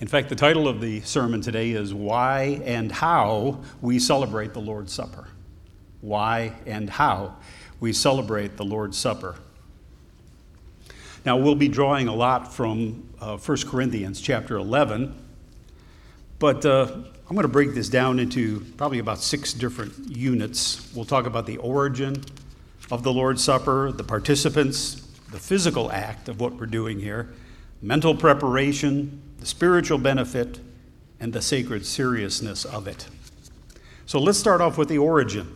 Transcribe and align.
In 0.00 0.06
fact, 0.06 0.30
the 0.30 0.34
title 0.34 0.66
of 0.66 0.80
the 0.80 1.02
sermon 1.02 1.42
today 1.42 1.72
is 1.72 1.92
Why 1.92 2.62
and 2.64 2.90
How 2.90 3.60
We 3.82 3.98
Celebrate 3.98 4.54
the 4.54 4.60
Lord's 4.60 4.94
Supper. 4.94 5.28
Why 6.00 6.54
and 6.64 6.88
How 6.88 7.36
We 7.80 7.92
Celebrate 7.92 8.56
the 8.56 8.64
Lord's 8.64 8.96
Supper. 8.96 9.36
Now, 11.26 11.36
we'll 11.36 11.54
be 11.54 11.68
drawing 11.68 12.08
a 12.08 12.14
lot 12.14 12.50
from 12.50 13.10
uh, 13.20 13.36
1 13.36 13.58
Corinthians 13.68 14.22
chapter 14.22 14.56
11, 14.56 15.14
but 16.38 16.64
uh, 16.64 16.86
I'm 16.94 17.36
going 17.36 17.42
to 17.42 17.48
break 17.48 17.74
this 17.74 17.90
down 17.90 18.18
into 18.18 18.60
probably 18.78 19.00
about 19.00 19.18
six 19.18 19.52
different 19.52 20.16
units. 20.16 20.90
We'll 20.94 21.04
talk 21.04 21.26
about 21.26 21.44
the 21.44 21.58
origin 21.58 22.24
of 22.90 23.02
the 23.02 23.12
Lord's 23.12 23.44
Supper, 23.44 23.92
the 23.92 24.04
participants, 24.04 25.06
the 25.30 25.38
physical 25.38 25.92
act 25.92 26.30
of 26.30 26.40
what 26.40 26.54
we're 26.54 26.64
doing 26.64 27.00
here, 27.00 27.34
mental 27.82 28.14
preparation, 28.14 29.20
the 29.40 29.46
spiritual 29.46 29.98
benefit, 29.98 30.60
and 31.18 31.32
the 31.32 31.42
sacred 31.42 31.84
seriousness 31.84 32.64
of 32.64 32.86
it. 32.86 33.08
So 34.06 34.18
let's 34.18 34.38
start 34.38 34.60
off 34.60 34.78
with 34.78 34.88
the 34.88 34.98
origin. 34.98 35.54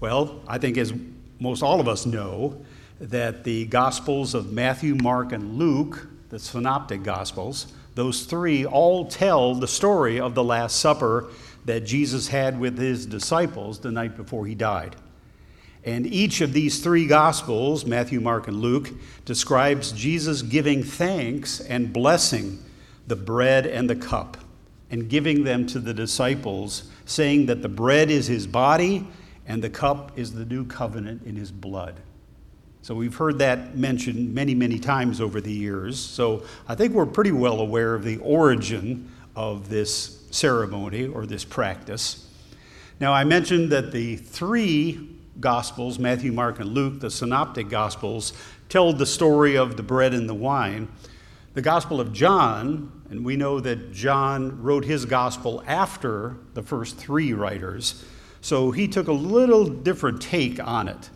Well, 0.00 0.40
I 0.46 0.58
think 0.58 0.78
as 0.78 0.92
most 1.40 1.62
all 1.62 1.80
of 1.80 1.88
us 1.88 2.06
know, 2.06 2.64
that 3.00 3.44
the 3.44 3.66
Gospels 3.66 4.34
of 4.34 4.52
Matthew, 4.52 4.94
Mark, 4.94 5.32
and 5.32 5.56
Luke, 5.56 6.08
the 6.30 6.38
Synoptic 6.38 7.02
Gospels, 7.02 7.72
those 7.94 8.24
three 8.24 8.64
all 8.64 9.06
tell 9.06 9.54
the 9.54 9.68
story 9.68 10.20
of 10.20 10.34
the 10.34 10.44
Last 10.44 10.76
Supper 10.76 11.28
that 11.64 11.84
Jesus 11.84 12.28
had 12.28 12.58
with 12.58 12.78
his 12.78 13.06
disciples 13.06 13.80
the 13.80 13.90
night 13.90 14.16
before 14.16 14.46
he 14.46 14.54
died. 14.54 14.96
And 15.84 16.06
each 16.06 16.40
of 16.40 16.52
these 16.52 16.80
three 16.80 17.06
Gospels, 17.06 17.84
Matthew, 17.84 18.20
Mark, 18.20 18.48
and 18.48 18.60
Luke, 18.60 18.90
describes 19.24 19.92
Jesus 19.92 20.42
giving 20.42 20.82
thanks 20.82 21.60
and 21.60 21.92
blessing 21.92 22.58
the 23.08 23.16
bread 23.16 23.66
and 23.66 23.88
the 23.88 23.96
cup 23.96 24.36
and 24.90 25.08
giving 25.08 25.44
them 25.44 25.66
to 25.66 25.78
the 25.78 25.92
disciples, 25.92 26.90
saying 27.04 27.46
that 27.46 27.62
the 27.62 27.68
bread 27.68 28.10
is 28.10 28.26
his 28.26 28.46
body 28.46 29.06
and 29.46 29.62
the 29.62 29.70
cup 29.70 30.18
is 30.18 30.32
the 30.32 30.44
new 30.44 30.64
covenant 30.64 31.22
in 31.24 31.36
his 31.36 31.50
blood. 31.50 32.00
So 32.82 32.94
we've 32.94 33.14
heard 33.14 33.38
that 33.40 33.76
mentioned 33.76 34.34
many, 34.34 34.54
many 34.54 34.78
times 34.78 35.20
over 35.20 35.40
the 35.40 35.52
years. 35.52 35.98
So 35.98 36.44
I 36.68 36.74
think 36.74 36.94
we're 36.94 37.06
pretty 37.06 37.32
well 37.32 37.60
aware 37.60 37.94
of 37.94 38.04
the 38.04 38.18
origin 38.18 39.10
of 39.34 39.68
this 39.68 40.26
ceremony 40.30 41.06
or 41.06 41.26
this 41.26 41.44
practice. 41.44 42.28
Now, 43.00 43.12
I 43.12 43.24
mentioned 43.24 43.70
that 43.72 43.92
the 43.92 44.16
three 44.16 45.16
Gospels, 45.40 45.98
Matthew, 45.98 46.32
Mark, 46.32 46.58
and 46.58 46.70
Luke, 46.70 47.00
the 47.00 47.10
Synoptic 47.10 47.68
Gospels, 47.68 48.32
tell 48.68 48.92
the 48.92 49.06
story 49.06 49.56
of 49.56 49.76
the 49.76 49.82
bread 49.82 50.12
and 50.12 50.28
the 50.28 50.34
wine. 50.34 50.88
The 51.54 51.62
Gospel 51.62 52.00
of 52.00 52.12
John, 52.12 52.97
and 53.10 53.24
we 53.24 53.36
know 53.36 53.60
that 53.60 53.92
John 53.92 54.62
wrote 54.62 54.84
his 54.84 55.04
Gospel 55.04 55.62
after 55.66 56.36
the 56.54 56.62
first 56.62 56.96
three 56.96 57.32
writers, 57.32 58.04
so 58.40 58.70
he 58.70 58.88
took 58.88 59.08
a 59.08 59.12
little 59.12 59.64
different 59.64 60.20
take 60.20 60.62
on 60.62 60.88
it. 60.88 61.10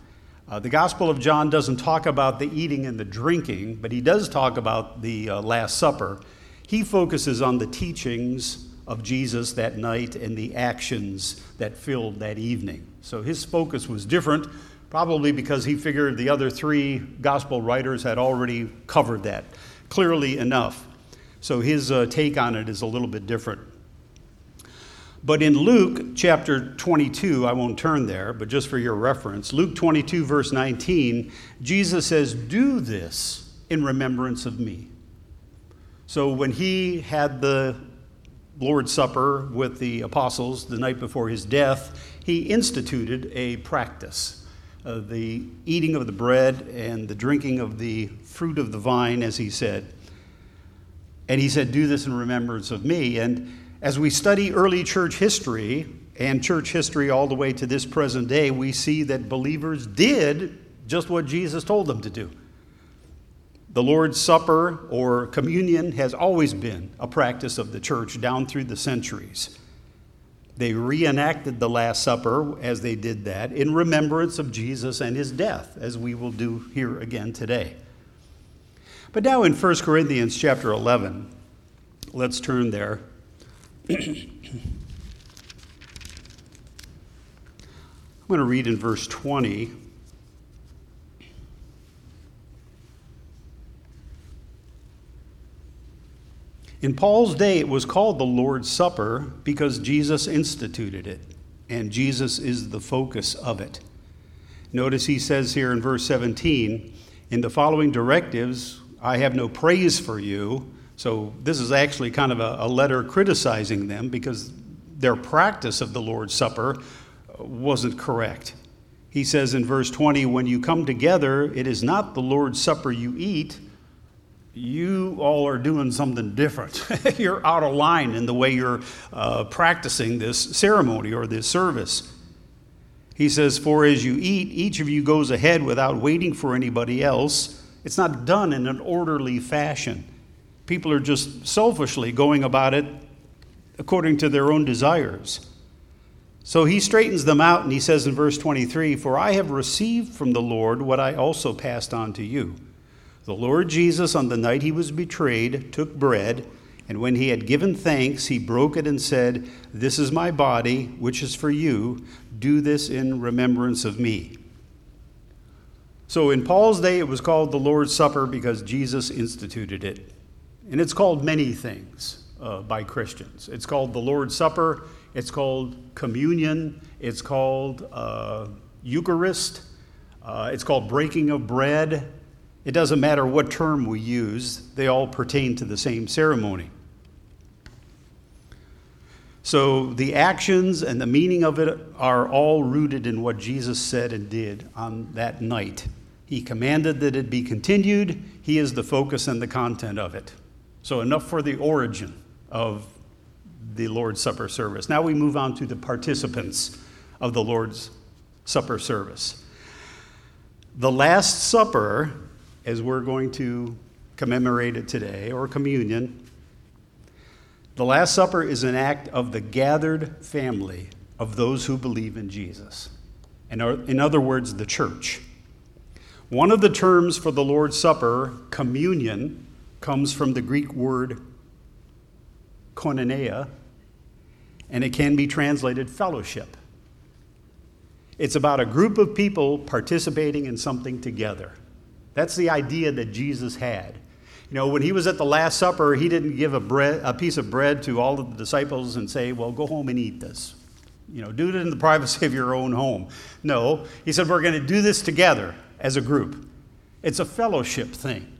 Uh, 0.48 0.58
the 0.58 0.68
Gospel 0.68 1.08
of 1.08 1.18
John 1.18 1.50
doesn't 1.50 1.76
talk 1.76 2.06
about 2.06 2.38
the 2.38 2.50
eating 2.52 2.84
and 2.86 2.98
the 2.98 3.04
drinking, 3.04 3.76
but 3.76 3.92
he 3.92 4.00
does 4.00 4.28
talk 4.28 4.56
about 4.56 5.00
the 5.00 5.30
uh, 5.30 5.40
Last 5.40 5.78
Supper. 5.78 6.20
He 6.66 6.82
focuses 6.82 7.40
on 7.40 7.58
the 7.58 7.66
teachings 7.66 8.66
of 8.86 9.02
Jesus 9.02 9.52
that 9.54 9.78
night 9.78 10.16
and 10.16 10.36
the 10.36 10.54
actions 10.56 11.40
that 11.58 11.76
filled 11.76 12.18
that 12.20 12.38
evening. 12.38 12.86
So 13.00 13.22
his 13.22 13.44
focus 13.44 13.88
was 13.88 14.04
different, 14.04 14.46
probably 14.90 15.32
because 15.32 15.64
he 15.64 15.76
figured 15.76 16.18
the 16.18 16.28
other 16.28 16.50
three 16.50 16.98
gospel 16.98 17.62
writers 17.62 18.02
had 18.02 18.18
already 18.18 18.70
covered 18.86 19.22
that 19.22 19.44
clearly 19.88 20.38
enough. 20.38 20.86
So 21.42 21.60
his 21.60 21.90
uh, 21.90 22.06
take 22.06 22.38
on 22.38 22.54
it 22.54 22.68
is 22.68 22.82
a 22.82 22.86
little 22.86 23.08
bit 23.08 23.26
different. 23.26 23.60
But 25.24 25.42
in 25.42 25.54
Luke 25.54 26.14
chapter 26.14 26.74
22, 26.76 27.46
I 27.46 27.52
won't 27.52 27.76
turn 27.76 28.06
there, 28.06 28.32
but 28.32 28.46
just 28.46 28.68
for 28.68 28.78
your 28.78 28.94
reference, 28.94 29.52
Luke 29.52 29.74
22, 29.74 30.24
verse 30.24 30.52
19, 30.52 31.32
Jesus 31.60 32.06
says, 32.06 32.32
Do 32.32 32.78
this 32.78 33.52
in 33.68 33.84
remembrance 33.84 34.46
of 34.46 34.60
me. 34.60 34.88
So 36.06 36.32
when 36.32 36.52
he 36.52 37.00
had 37.00 37.40
the 37.40 37.76
Lord's 38.60 38.92
Supper 38.92 39.48
with 39.52 39.80
the 39.80 40.02
apostles 40.02 40.66
the 40.66 40.78
night 40.78 41.00
before 41.00 41.28
his 41.28 41.44
death, 41.44 42.16
he 42.24 42.42
instituted 42.42 43.32
a 43.34 43.56
practice 43.58 44.46
of 44.84 45.08
the 45.08 45.44
eating 45.66 45.96
of 45.96 46.06
the 46.06 46.12
bread 46.12 46.68
and 46.72 47.08
the 47.08 47.16
drinking 47.16 47.58
of 47.58 47.78
the 47.78 48.06
fruit 48.24 48.58
of 48.58 48.70
the 48.70 48.78
vine, 48.78 49.24
as 49.24 49.36
he 49.36 49.50
said. 49.50 49.92
And 51.32 51.40
he 51.40 51.48
said, 51.48 51.72
Do 51.72 51.86
this 51.86 52.04
in 52.04 52.12
remembrance 52.12 52.70
of 52.70 52.84
me. 52.84 53.18
And 53.18 53.58
as 53.80 53.98
we 53.98 54.10
study 54.10 54.52
early 54.52 54.84
church 54.84 55.14
history 55.14 55.86
and 56.18 56.44
church 56.44 56.72
history 56.72 57.08
all 57.08 57.26
the 57.26 57.34
way 57.34 57.54
to 57.54 57.66
this 57.66 57.86
present 57.86 58.28
day, 58.28 58.50
we 58.50 58.70
see 58.70 59.02
that 59.04 59.30
believers 59.30 59.86
did 59.86 60.58
just 60.86 61.08
what 61.08 61.24
Jesus 61.24 61.64
told 61.64 61.86
them 61.86 62.02
to 62.02 62.10
do. 62.10 62.30
The 63.70 63.82
Lord's 63.82 64.20
Supper 64.20 64.86
or 64.90 65.28
communion 65.28 65.92
has 65.92 66.12
always 66.12 66.52
been 66.52 66.90
a 67.00 67.08
practice 67.08 67.56
of 67.56 67.72
the 67.72 67.80
church 67.80 68.20
down 68.20 68.44
through 68.44 68.64
the 68.64 68.76
centuries. 68.76 69.58
They 70.58 70.74
reenacted 70.74 71.58
the 71.58 71.70
Last 71.70 72.02
Supper 72.02 72.60
as 72.60 72.82
they 72.82 72.94
did 72.94 73.24
that 73.24 73.52
in 73.52 73.72
remembrance 73.72 74.38
of 74.38 74.52
Jesus 74.52 75.00
and 75.00 75.16
his 75.16 75.32
death, 75.32 75.78
as 75.80 75.96
we 75.96 76.14
will 76.14 76.30
do 76.30 76.66
here 76.74 77.00
again 77.00 77.32
today. 77.32 77.76
But 79.12 79.24
now 79.24 79.42
in 79.42 79.54
1 79.54 79.76
Corinthians 79.76 80.36
chapter 80.36 80.72
11, 80.72 81.30
let's 82.14 82.40
turn 82.40 82.70
there. 82.70 83.00
I'm 83.90 83.98
going 88.26 88.38
to 88.38 88.44
read 88.44 88.66
in 88.66 88.76
verse 88.78 89.06
20. 89.06 89.70
In 96.80 96.96
Paul's 96.96 97.34
day, 97.34 97.58
it 97.58 97.68
was 97.68 97.84
called 97.84 98.18
the 98.18 98.24
Lord's 98.24 98.70
Supper 98.70 99.32
because 99.44 99.78
Jesus 99.78 100.26
instituted 100.26 101.06
it, 101.06 101.20
and 101.68 101.92
Jesus 101.92 102.38
is 102.38 102.70
the 102.70 102.80
focus 102.80 103.34
of 103.34 103.60
it. 103.60 103.78
Notice 104.72 105.04
he 105.04 105.18
says 105.18 105.52
here 105.52 105.70
in 105.70 105.82
verse 105.82 106.04
17, 106.06 106.92
in 107.30 107.40
the 107.40 107.50
following 107.50 107.92
directives, 107.92 108.81
I 109.02 109.18
have 109.18 109.34
no 109.34 109.48
praise 109.48 109.98
for 109.98 110.18
you 110.18 110.72
so 110.96 111.32
this 111.42 111.58
is 111.58 111.72
actually 111.72 112.10
kind 112.12 112.32
of 112.32 112.40
a, 112.40 112.58
a 112.60 112.68
letter 112.68 113.02
criticizing 113.02 113.88
them 113.88 114.08
because 114.08 114.52
their 114.96 115.16
practice 115.16 115.80
of 115.80 115.92
the 115.92 116.00
Lord's 116.00 116.32
Supper 116.32 116.76
wasn't 117.38 117.98
correct. 117.98 118.54
He 119.10 119.24
says 119.24 119.54
in 119.54 119.64
verse 119.64 119.90
20, 119.90 120.26
When 120.26 120.46
you 120.46 120.60
come 120.60 120.86
together, 120.86 121.52
it 121.54 121.66
is 121.66 121.82
not 121.82 122.14
the 122.14 122.22
Lord's 122.22 122.62
Supper 122.62 122.92
you 122.92 123.14
eat. 123.16 123.58
You 124.54 125.16
all 125.18 125.48
are 125.48 125.58
doing 125.58 125.90
something 125.90 126.34
different. 126.34 126.86
you're 127.18 127.44
out 127.44 127.62
of 127.62 127.74
line 127.74 128.14
in 128.14 128.26
the 128.26 128.34
way 128.34 128.50
you're 128.50 128.82
uh, 129.12 129.44
practicing 129.44 130.18
this 130.18 130.38
ceremony 130.56 131.12
or 131.12 131.26
this 131.26 131.46
service. 131.46 132.12
He 133.14 133.28
says, 133.28 133.58
For 133.58 133.84
as 133.84 134.04
you 134.04 134.18
eat, 134.20 134.52
each 134.52 134.78
of 134.78 134.88
you 134.88 135.02
goes 135.02 135.30
ahead 135.30 135.62
without 135.62 135.96
waiting 135.96 136.34
for 136.34 136.54
anybody 136.54 137.02
else. 137.02 137.61
It's 137.84 137.98
not 137.98 138.24
done 138.24 138.52
in 138.52 138.66
an 138.66 138.80
orderly 138.80 139.38
fashion. 139.38 140.04
People 140.66 140.92
are 140.92 141.00
just 141.00 141.46
selfishly 141.46 142.12
going 142.12 142.44
about 142.44 142.74
it 142.74 142.86
according 143.78 144.18
to 144.18 144.28
their 144.28 144.52
own 144.52 144.64
desires. 144.64 145.48
So 146.44 146.64
he 146.64 146.80
straightens 146.80 147.24
them 147.24 147.40
out 147.40 147.62
and 147.62 147.72
he 147.72 147.80
says 147.80 148.06
in 148.06 148.14
verse 148.14 148.38
23 148.38 148.96
For 148.96 149.18
I 149.18 149.32
have 149.32 149.50
received 149.50 150.12
from 150.12 150.32
the 150.32 150.42
Lord 150.42 150.82
what 150.82 151.00
I 151.00 151.14
also 151.14 151.52
passed 151.52 151.94
on 151.94 152.12
to 152.14 152.22
you. 152.22 152.56
The 153.24 153.34
Lord 153.34 153.68
Jesus, 153.68 154.14
on 154.14 154.28
the 154.28 154.36
night 154.36 154.62
he 154.62 154.72
was 154.72 154.90
betrayed, 154.90 155.72
took 155.72 155.94
bread, 155.94 156.44
and 156.88 157.00
when 157.00 157.14
he 157.14 157.28
had 157.28 157.46
given 157.46 157.74
thanks, 157.74 158.26
he 158.26 158.38
broke 158.38 158.76
it 158.76 158.86
and 158.86 159.00
said, 159.00 159.48
This 159.72 159.98
is 159.98 160.10
my 160.10 160.32
body, 160.32 160.86
which 160.98 161.22
is 161.22 161.34
for 161.34 161.50
you. 161.50 162.04
Do 162.38 162.60
this 162.60 162.90
in 162.90 163.20
remembrance 163.20 163.84
of 163.84 164.00
me. 164.00 164.36
So 166.12 166.28
in 166.28 166.44
Paul's 166.44 166.78
day, 166.78 166.98
it 166.98 167.08
was 167.08 167.22
called 167.22 167.52
the 167.52 167.58
Lord's 167.58 167.96
Supper 167.96 168.26
because 168.26 168.60
Jesus 168.60 169.08
instituted 169.08 169.82
it. 169.82 170.12
And 170.70 170.78
it's 170.78 170.92
called 170.92 171.24
many 171.24 171.52
things 171.52 172.24
uh, 172.38 172.60
by 172.60 172.84
Christians. 172.84 173.48
It's 173.48 173.64
called 173.64 173.94
the 173.94 173.98
Lord's 173.98 174.36
Supper, 174.36 174.88
it's 175.14 175.30
called 175.30 175.74
communion, 175.94 176.82
it's 177.00 177.22
called 177.22 177.88
uh, 177.90 178.48
Eucharist, 178.82 179.62
uh, 180.22 180.50
it's 180.52 180.62
called 180.62 180.86
breaking 180.86 181.30
of 181.30 181.46
bread. 181.46 182.12
It 182.66 182.72
doesn't 182.72 183.00
matter 183.00 183.24
what 183.24 183.50
term 183.50 183.86
we 183.86 183.98
use, 183.98 184.68
they 184.74 184.88
all 184.88 185.08
pertain 185.08 185.56
to 185.56 185.64
the 185.64 185.78
same 185.78 186.06
ceremony. 186.06 186.68
So 189.42 189.94
the 189.94 190.14
actions 190.14 190.82
and 190.82 191.00
the 191.00 191.06
meaning 191.06 191.42
of 191.42 191.58
it 191.58 191.80
are 191.96 192.28
all 192.28 192.64
rooted 192.64 193.06
in 193.06 193.22
what 193.22 193.38
Jesus 193.38 193.80
said 193.80 194.12
and 194.12 194.28
did 194.28 194.68
on 194.76 195.08
that 195.14 195.40
night. 195.40 195.86
He 196.32 196.40
commanded 196.40 197.00
that 197.00 197.14
it 197.14 197.28
be 197.28 197.42
continued. 197.42 198.24
He 198.40 198.56
is 198.56 198.72
the 198.72 198.82
focus 198.82 199.28
and 199.28 199.42
the 199.42 199.46
content 199.46 199.98
of 199.98 200.14
it. 200.14 200.32
So, 200.80 201.02
enough 201.02 201.26
for 201.26 201.42
the 201.42 201.56
origin. 201.56 202.22
of 202.50 202.86
the 203.74 203.88
Lord's 203.88 204.18
Supper 204.22 204.48
service. 204.48 204.88
Now 204.88 205.02
we 205.02 205.12
move 205.12 205.36
on 205.36 205.54
to 205.56 205.66
the 205.66 205.76
participants 205.76 206.78
of 207.20 207.34
the 207.34 207.44
Lord's 207.44 207.90
Supper 208.46 208.78
service. 208.78 209.44
The 210.76 210.90
Last 210.90 211.50
Supper, 211.50 212.14
as 212.64 212.80
we're 212.80 213.02
going 213.02 213.30
to 213.32 213.76
commemorate 214.16 214.78
it 214.78 214.88
today, 214.88 215.32
or 215.32 215.46
communion, 215.46 216.30
the 217.76 217.84
Last 217.84 218.14
Supper 218.14 218.42
is 218.42 218.64
an 218.64 218.74
act 218.74 219.08
of 219.08 219.32
the 219.32 219.40
gathered 219.42 220.24
family 220.24 220.88
of 221.18 221.36
those 221.36 221.66
who 221.66 221.76
believe 221.76 222.16
in 222.16 222.30
Jesus. 222.30 222.88
In 223.50 224.00
other 224.00 224.20
words, 224.20 224.54
the 224.54 224.64
church. 224.64 225.20
One 226.32 226.50
of 226.50 226.62
the 226.62 226.70
terms 226.70 227.18
for 227.18 227.30
the 227.30 227.44
Lord's 227.44 227.78
Supper, 227.78 228.32
communion, 228.48 229.46
comes 229.82 230.14
from 230.14 230.32
the 230.32 230.40
Greek 230.40 230.72
word 230.72 231.20
koinonia, 232.74 233.50
and 234.70 234.82
it 234.82 234.94
can 234.94 235.14
be 235.14 235.26
translated 235.26 235.90
fellowship. 235.90 236.56
It's 238.16 238.34
about 238.34 238.60
a 238.60 238.64
group 238.64 238.96
of 238.96 239.14
people 239.14 239.58
participating 239.58 240.46
in 240.46 240.56
something 240.56 241.02
together. 241.02 241.52
That's 242.14 242.34
the 242.34 242.48
idea 242.48 242.92
that 242.92 243.12
Jesus 243.12 243.56
had. 243.56 243.96
You 244.48 244.54
know, 244.54 244.68
when 244.68 244.80
he 244.80 244.92
was 244.92 245.06
at 245.06 245.18
the 245.18 245.26
Last 245.26 245.58
Supper, 245.58 245.94
he 245.96 246.08
didn't 246.08 246.36
give 246.36 246.54
a, 246.54 246.60
bread, 246.60 247.02
a 247.04 247.12
piece 247.12 247.36
of 247.36 247.50
bread 247.50 247.82
to 247.82 248.00
all 248.00 248.18
of 248.18 248.30
the 248.30 248.36
disciples 248.38 248.96
and 248.96 249.10
say, 249.10 249.32
Well, 249.32 249.52
go 249.52 249.66
home 249.66 249.90
and 249.90 249.98
eat 249.98 250.18
this. 250.18 250.54
You 251.12 251.20
know, 251.20 251.30
do 251.30 251.50
it 251.50 251.56
in 251.56 251.68
the 251.68 251.76
privacy 251.76 252.24
of 252.24 252.32
your 252.32 252.54
own 252.54 252.72
home. 252.72 253.08
No, 253.42 253.84
he 254.06 254.12
said, 254.12 254.30
We're 254.30 254.40
going 254.40 254.58
to 254.58 254.66
do 254.66 254.80
this 254.80 255.02
together 255.02 255.54
as 255.82 255.96
a 255.96 256.00
group. 256.00 256.48
It's 257.02 257.18
a 257.18 257.24
fellowship 257.26 257.88
thing. 257.88 258.32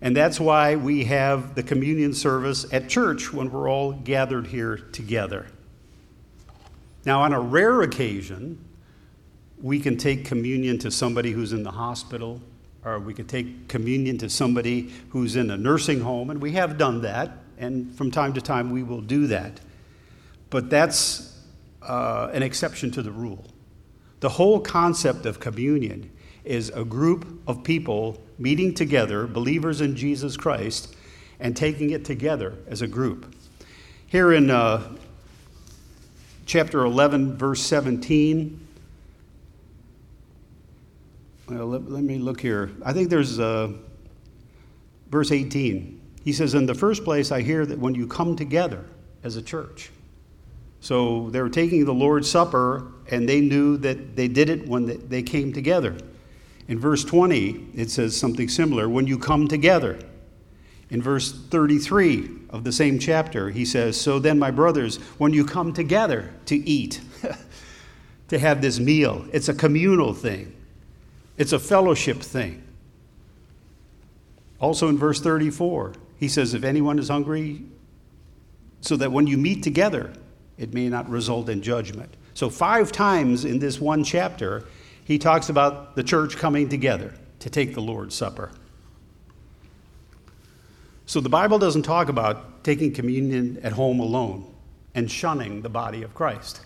And 0.00 0.16
that's 0.16 0.40
why 0.40 0.76
we 0.76 1.04
have 1.04 1.54
the 1.54 1.62
communion 1.62 2.14
service 2.14 2.64
at 2.72 2.88
church 2.88 3.34
when 3.34 3.50
we're 3.50 3.68
all 3.68 3.92
gathered 3.92 4.46
here 4.46 4.76
together. 4.78 5.46
Now, 7.04 7.20
on 7.20 7.34
a 7.34 7.40
rare 7.40 7.82
occasion, 7.82 8.64
we 9.60 9.78
can 9.78 9.98
take 9.98 10.24
communion 10.24 10.78
to 10.78 10.90
somebody 10.90 11.32
who's 11.32 11.52
in 11.52 11.62
the 11.62 11.70
hospital, 11.70 12.40
or 12.82 12.98
we 12.98 13.12
can 13.12 13.26
take 13.26 13.68
communion 13.68 14.16
to 14.18 14.30
somebody 14.30 14.90
who's 15.10 15.36
in 15.36 15.50
a 15.50 15.56
nursing 15.56 16.00
home, 16.00 16.30
and 16.30 16.40
we 16.40 16.52
have 16.52 16.78
done 16.78 17.02
that, 17.02 17.32
and 17.58 17.94
from 17.94 18.10
time 18.10 18.32
to 18.34 18.40
time 18.40 18.70
we 18.70 18.82
will 18.82 19.02
do 19.02 19.26
that. 19.26 19.60
But 20.48 20.70
that's 20.70 21.38
uh, 21.82 22.30
an 22.32 22.42
exception 22.42 22.90
to 22.92 23.02
the 23.02 23.12
rule. 23.12 23.44
The 24.20 24.30
whole 24.30 24.60
concept 24.60 25.26
of 25.26 25.40
communion 25.40 26.10
is 26.44 26.70
a 26.70 26.84
group 26.84 27.40
of 27.46 27.62
people 27.62 28.22
meeting 28.38 28.74
together, 28.74 29.26
believers 29.26 29.80
in 29.80 29.96
Jesus 29.96 30.36
Christ, 30.36 30.94
and 31.38 31.56
taking 31.56 31.90
it 31.90 32.04
together 32.04 32.56
as 32.66 32.82
a 32.82 32.86
group. 32.86 33.34
Here 34.06 34.32
in 34.32 34.50
uh, 34.50 34.96
chapter 36.46 36.84
11, 36.84 37.36
verse 37.36 37.60
17, 37.62 38.66
well, 41.48 41.66
let, 41.66 41.90
let, 41.90 42.02
me 42.02 42.18
look 42.18 42.40
here. 42.40 42.70
I 42.84 42.92
think 42.92 43.10
there's 43.10 43.38
uh, 43.38 43.72
verse 45.10 45.32
18. 45.32 46.00
He 46.24 46.32
says, 46.32 46.54
In 46.54 46.66
the 46.66 46.74
first 46.74 47.04
place, 47.04 47.32
I 47.32 47.40
hear 47.42 47.66
that 47.66 47.78
when 47.78 47.94
you 47.94 48.06
come 48.06 48.36
together 48.36 48.84
as 49.22 49.36
a 49.36 49.42
church, 49.42 49.90
so 50.80 51.28
they 51.30 51.42
were 51.42 51.50
taking 51.50 51.84
the 51.84 51.94
Lord's 51.94 52.30
Supper, 52.30 52.92
and 53.10 53.28
they 53.28 53.40
knew 53.40 53.76
that 53.78 54.16
they 54.16 54.28
did 54.28 54.48
it 54.48 54.66
when 54.66 55.08
they 55.08 55.22
came 55.22 55.52
together. 55.52 55.96
In 56.70 56.78
verse 56.78 57.02
20, 57.02 57.66
it 57.74 57.90
says 57.90 58.16
something 58.16 58.48
similar 58.48 58.88
when 58.88 59.08
you 59.08 59.18
come 59.18 59.48
together. 59.48 59.98
In 60.88 61.02
verse 61.02 61.32
33 61.32 62.30
of 62.50 62.62
the 62.62 62.70
same 62.70 63.00
chapter, 63.00 63.50
he 63.50 63.64
says, 63.64 64.00
So 64.00 64.20
then, 64.20 64.38
my 64.38 64.52
brothers, 64.52 64.98
when 65.18 65.32
you 65.32 65.44
come 65.44 65.72
together 65.72 66.32
to 66.46 66.56
eat, 66.56 67.00
to 68.28 68.38
have 68.38 68.62
this 68.62 68.78
meal, 68.78 69.26
it's 69.32 69.48
a 69.48 69.54
communal 69.54 70.14
thing, 70.14 70.54
it's 71.36 71.52
a 71.52 71.58
fellowship 71.58 72.18
thing. 72.18 72.62
Also 74.60 74.88
in 74.88 74.96
verse 74.96 75.20
34, 75.20 75.94
he 76.20 76.28
says, 76.28 76.54
If 76.54 76.62
anyone 76.62 77.00
is 77.00 77.08
hungry, 77.08 77.64
so 78.80 78.94
that 78.94 79.10
when 79.10 79.26
you 79.26 79.36
meet 79.36 79.64
together, 79.64 80.12
it 80.56 80.72
may 80.72 80.88
not 80.88 81.10
result 81.10 81.48
in 81.48 81.62
judgment. 81.62 82.16
So, 82.34 82.48
five 82.48 82.92
times 82.92 83.44
in 83.44 83.58
this 83.58 83.80
one 83.80 84.04
chapter, 84.04 84.66
he 85.10 85.18
talks 85.18 85.48
about 85.48 85.96
the 85.96 86.04
church 86.04 86.36
coming 86.36 86.68
together 86.68 87.12
to 87.40 87.50
take 87.50 87.74
the 87.74 87.80
Lord's 87.80 88.14
Supper. 88.14 88.52
So 91.04 91.18
the 91.18 91.28
Bible 91.28 91.58
doesn't 91.58 91.82
talk 91.82 92.08
about 92.08 92.62
taking 92.62 92.92
communion 92.92 93.58
at 93.64 93.72
home 93.72 93.98
alone 93.98 94.54
and 94.94 95.10
shunning 95.10 95.62
the 95.62 95.68
body 95.68 96.04
of 96.04 96.14
Christ. 96.14 96.60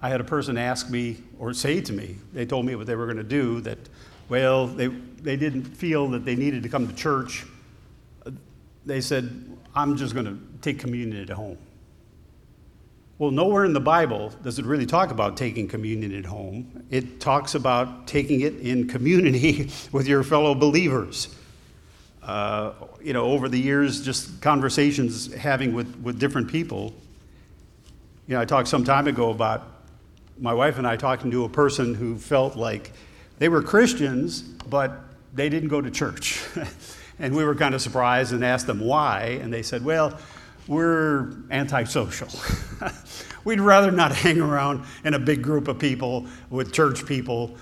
I 0.00 0.08
had 0.08 0.18
a 0.18 0.24
person 0.24 0.56
ask 0.56 0.88
me 0.88 1.18
or 1.38 1.52
say 1.52 1.82
to 1.82 1.92
me, 1.92 2.16
they 2.32 2.46
told 2.46 2.64
me 2.64 2.74
what 2.74 2.86
they 2.86 2.96
were 2.96 3.04
going 3.04 3.18
to 3.18 3.22
do, 3.22 3.60
that, 3.60 3.76
well, 4.30 4.66
they, 4.66 4.86
they 4.86 5.36
didn't 5.36 5.64
feel 5.64 6.08
that 6.08 6.24
they 6.24 6.36
needed 6.36 6.62
to 6.62 6.70
come 6.70 6.88
to 6.88 6.94
church. 6.94 7.44
They 8.86 9.02
said, 9.02 9.58
I'm 9.74 9.98
just 9.98 10.14
going 10.14 10.24
to 10.24 10.38
take 10.62 10.78
communion 10.78 11.20
at 11.20 11.28
home. 11.28 11.58
Well, 13.22 13.30
nowhere 13.30 13.64
in 13.64 13.72
the 13.72 13.78
Bible 13.78 14.32
does 14.42 14.58
it 14.58 14.64
really 14.64 14.84
talk 14.84 15.12
about 15.12 15.36
taking 15.36 15.68
communion 15.68 16.12
at 16.12 16.24
home. 16.24 16.84
It 16.90 17.20
talks 17.20 17.54
about 17.54 18.08
taking 18.08 18.40
it 18.40 18.56
in 18.56 18.88
community 18.88 19.70
with 19.92 20.08
your 20.08 20.24
fellow 20.24 20.56
believers. 20.56 21.32
Uh, 22.20 22.72
you 23.00 23.12
know, 23.12 23.26
over 23.26 23.48
the 23.48 23.60
years, 23.60 24.04
just 24.04 24.42
conversations 24.42 25.32
having 25.34 25.72
with, 25.72 25.94
with 26.02 26.18
different 26.18 26.50
people. 26.50 26.92
You 28.26 28.34
know, 28.34 28.40
I 28.40 28.44
talked 28.44 28.66
some 28.66 28.82
time 28.82 29.06
ago 29.06 29.30
about 29.30 29.68
my 30.40 30.52
wife 30.52 30.78
and 30.78 30.84
I 30.84 30.96
talking 30.96 31.30
to 31.30 31.44
a 31.44 31.48
person 31.48 31.94
who 31.94 32.18
felt 32.18 32.56
like 32.56 32.90
they 33.38 33.48
were 33.48 33.62
Christians, 33.62 34.40
but 34.40 34.98
they 35.32 35.48
didn't 35.48 35.68
go 35.68 35.80
to 35.80 35.92
church. 35.92 36.42
and 37.20 37.36
we 37.36 37.44
were 37.44 37.54
kind 37.54 37.76
of 37.76 37.82
surprised 37.82 38.32
and 38.32 38.44
asked 38.44 38.66
them 38.66 38.80
why. 38.80 39.38
And 39.40 39.54
they 39.54 39.62
said, 39.62 39.84
well, 39.84 40.18
we're 40.68 41.32
antisocial. 41.50 42.28
We'd 43.44 43.60
rather 43.60 43.90
not 43.90 44.12
hang 44.16 44.40
around 44.40 44.84
in 45.04 45.14
a 45.14 45.18
big 45.18 45.42
group 45.42 45.68
of 45.68 45.78
people 45.78 46.26
with 46.50 46.72
church 46.72 47.06
people, 47.06 47.56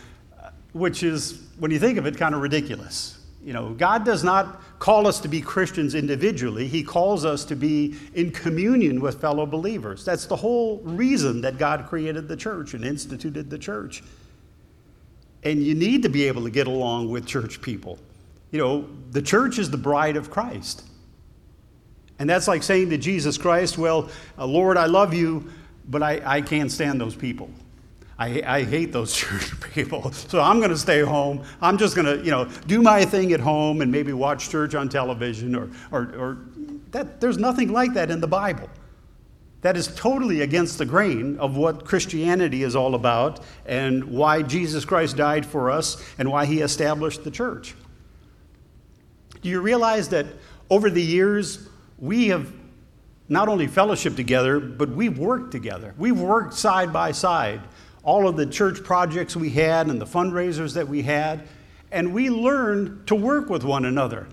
which 0.73 1.03
is, 1.03 1.43
when 1.59 1.71
you 1.71 1.79
think 1.79 1.99
of 1.99 2.07
it, 2.07 2.17
kind 2.17 2.35
of 2.35 2.43
ridiculous. 2.43 3.19
You 3.43 3.55
know, 3.55 3.71
God 3.71 4.05
does 4.05 4.23
not 4.23 4.61
call 4.79 5.07
us 5.07 5.21
to 5.21 5.29
be 5.29 5.41
Christians 5.41 5.95
individually, 5.95 6.67
He 6.67 6.83
calls 6.83 7.25
us 7.25 7.45
to 7.47 7.57
be 7.57 7.97
in 8.15 8.31
communion 8.31 9.01
with 9.01 9.21
fellow 9.21 9.47
believers. 9.47 10.05
That's 10.05 10.27
the 10.27 10.37
whole 10.37 10.79
reason 10.79 11.41
that 11.43 11.59
God 11.59 11.87
created 11.87 12.29
the 12.29 12.37
church 12.37 12.75
and 12.75 12.85
instituted 12.85 13.51
the 13.51 13.59
church. 13.59 14.03
And 15.43 15.63
you 15.63 15.75
need 15.75 16.03
to 16.03 16.11
be 16.11 16.27
able 16.29 16.43
to 16.45 16.51
get 16.51 16.67
along 16.67 17.11
with 17.11 17.27
church 17.27 17.63
people. 17.63 17.99
You 18.51 18.59
know, 18.59 18.89
the 19.11 19.23
church 19.23 19.59
is 19.59 19.71
the 19.71 19.79
bride 19.79 20.17
of 20.17 20.31
Christ. 20.31 20.83
And 22.21 22.29
that's 22.29 22.47
like 22.47 22.63
saying 22.63 22.91
to 22.91 22.99
Jesus 22.99 23.39
Christ, 23.39 23.79
Well, 23.79 24.11
uh, 24.39 24.47
Lord, 24.47 24.77
I 24.77 24.85
love 24.87 25.15
you, 25.15 25.51
but 25.89 26.03
I, 26.03 26.21
I 26.25 26.41
can't 26.43 26.71
stand 26.71 27.01
those 27.01 27.17
people. 27.17 27.51
I, 28.19 28.43
I 28.47 28.63
hate 28.63 28.93
those 28.93 29.17
church 29.17 29.59
people. 29.73 30.13
So 30.13 30.41
I'm 30.41 30.59
going 30.59 30.71
to 30.71 30.77
stay 30.77 31.01
home. 31.01 31.43
I'm 31.63 31.79
just 31.79 31.97
going 31.97 32.07
to, 32.07 32.23
you 32.23 32.31
know, 32.31 32.45
do 32.67 32.83
my 32.83 33.07
thing 33.07 33.33
at 33.33 33.41
home 33.41 33.81
and 33.81 33.91
maybe 33.91 34.13
watch 34.13 34.51
church 34.51 34.75
on 34.75 34.91
television 34.91 35.57
or, 35.57 35.71
or, 35.91 36.03
or 36.15 36.39
that. 36.91 37.23
There's 37.23 37.39
nothing 37.39 37.73
like 37.73 37.95
that 37.95 38.11
in 38.11 38.21
the 38.21 38.29
Bible. 38.29 38.69
That 39.63 39.79
is 39.79 39.89
totally 39.89 40.43
against 40.43 40.77
the 40.77 40.87
grain 40.87 41.39
of 41.39 41.57
what 41.57 41.87
Christianity 41.87 42.63
is 42.63 42.77
all 42.77 42.95
about 42.95 43.41
and 43.65 44.05
why 44.05 44.43
Jesus 44.43 44.85
Christ 44.85 45.17
died 45.17 45.47
for 45.47 45.71
us 45.71 46.03
and 46.19 46.31
why 46.31 46.45
he 46.45 46.61
established 46.61 47.25
the 47.25 47.31
church. 47.31 47.75
Do 49.41 49.49
you 49.49 49.61
realize 49.63 50.11
that 50.11 50.27
over 50.69 50.91
the 50.91 51.03
years, 51.03 51.70
we 52.01 52.29
have 52.29 52.53
not 53.29 53.49
only 53.49 53.67
fellowship 53.67 54.17
together, 54.17 54.59
but 54.59 54.89
we've 54.91 55.19
worked 55.19 55.53
together. 55.53 55.95
We've 55.97 56.19
worked 56.19 56.55
side 56.55 56.93
by 56.93 57.13
side. 57.13 57.61
All 58.03 58.27
of 58.27 58.37
the 58.37 58.47
church 58.47 58.83
projects 58.83 59.37
we 59.37 59.51
had 59.51 59.87
and 59.87 60.01
the 60.01 60.07
fundraisers 60.07 60.75
that 60.75 60.89
we 60.89 61.03
had, 61.03 61.47
and 61.93 62.13
we 62.13 62.31
learned 62.31 63.07
to 63.07 63.15
work 63.15 63.49
with 63.49 63.63
one 63.63 63.85
another 63.85 64.27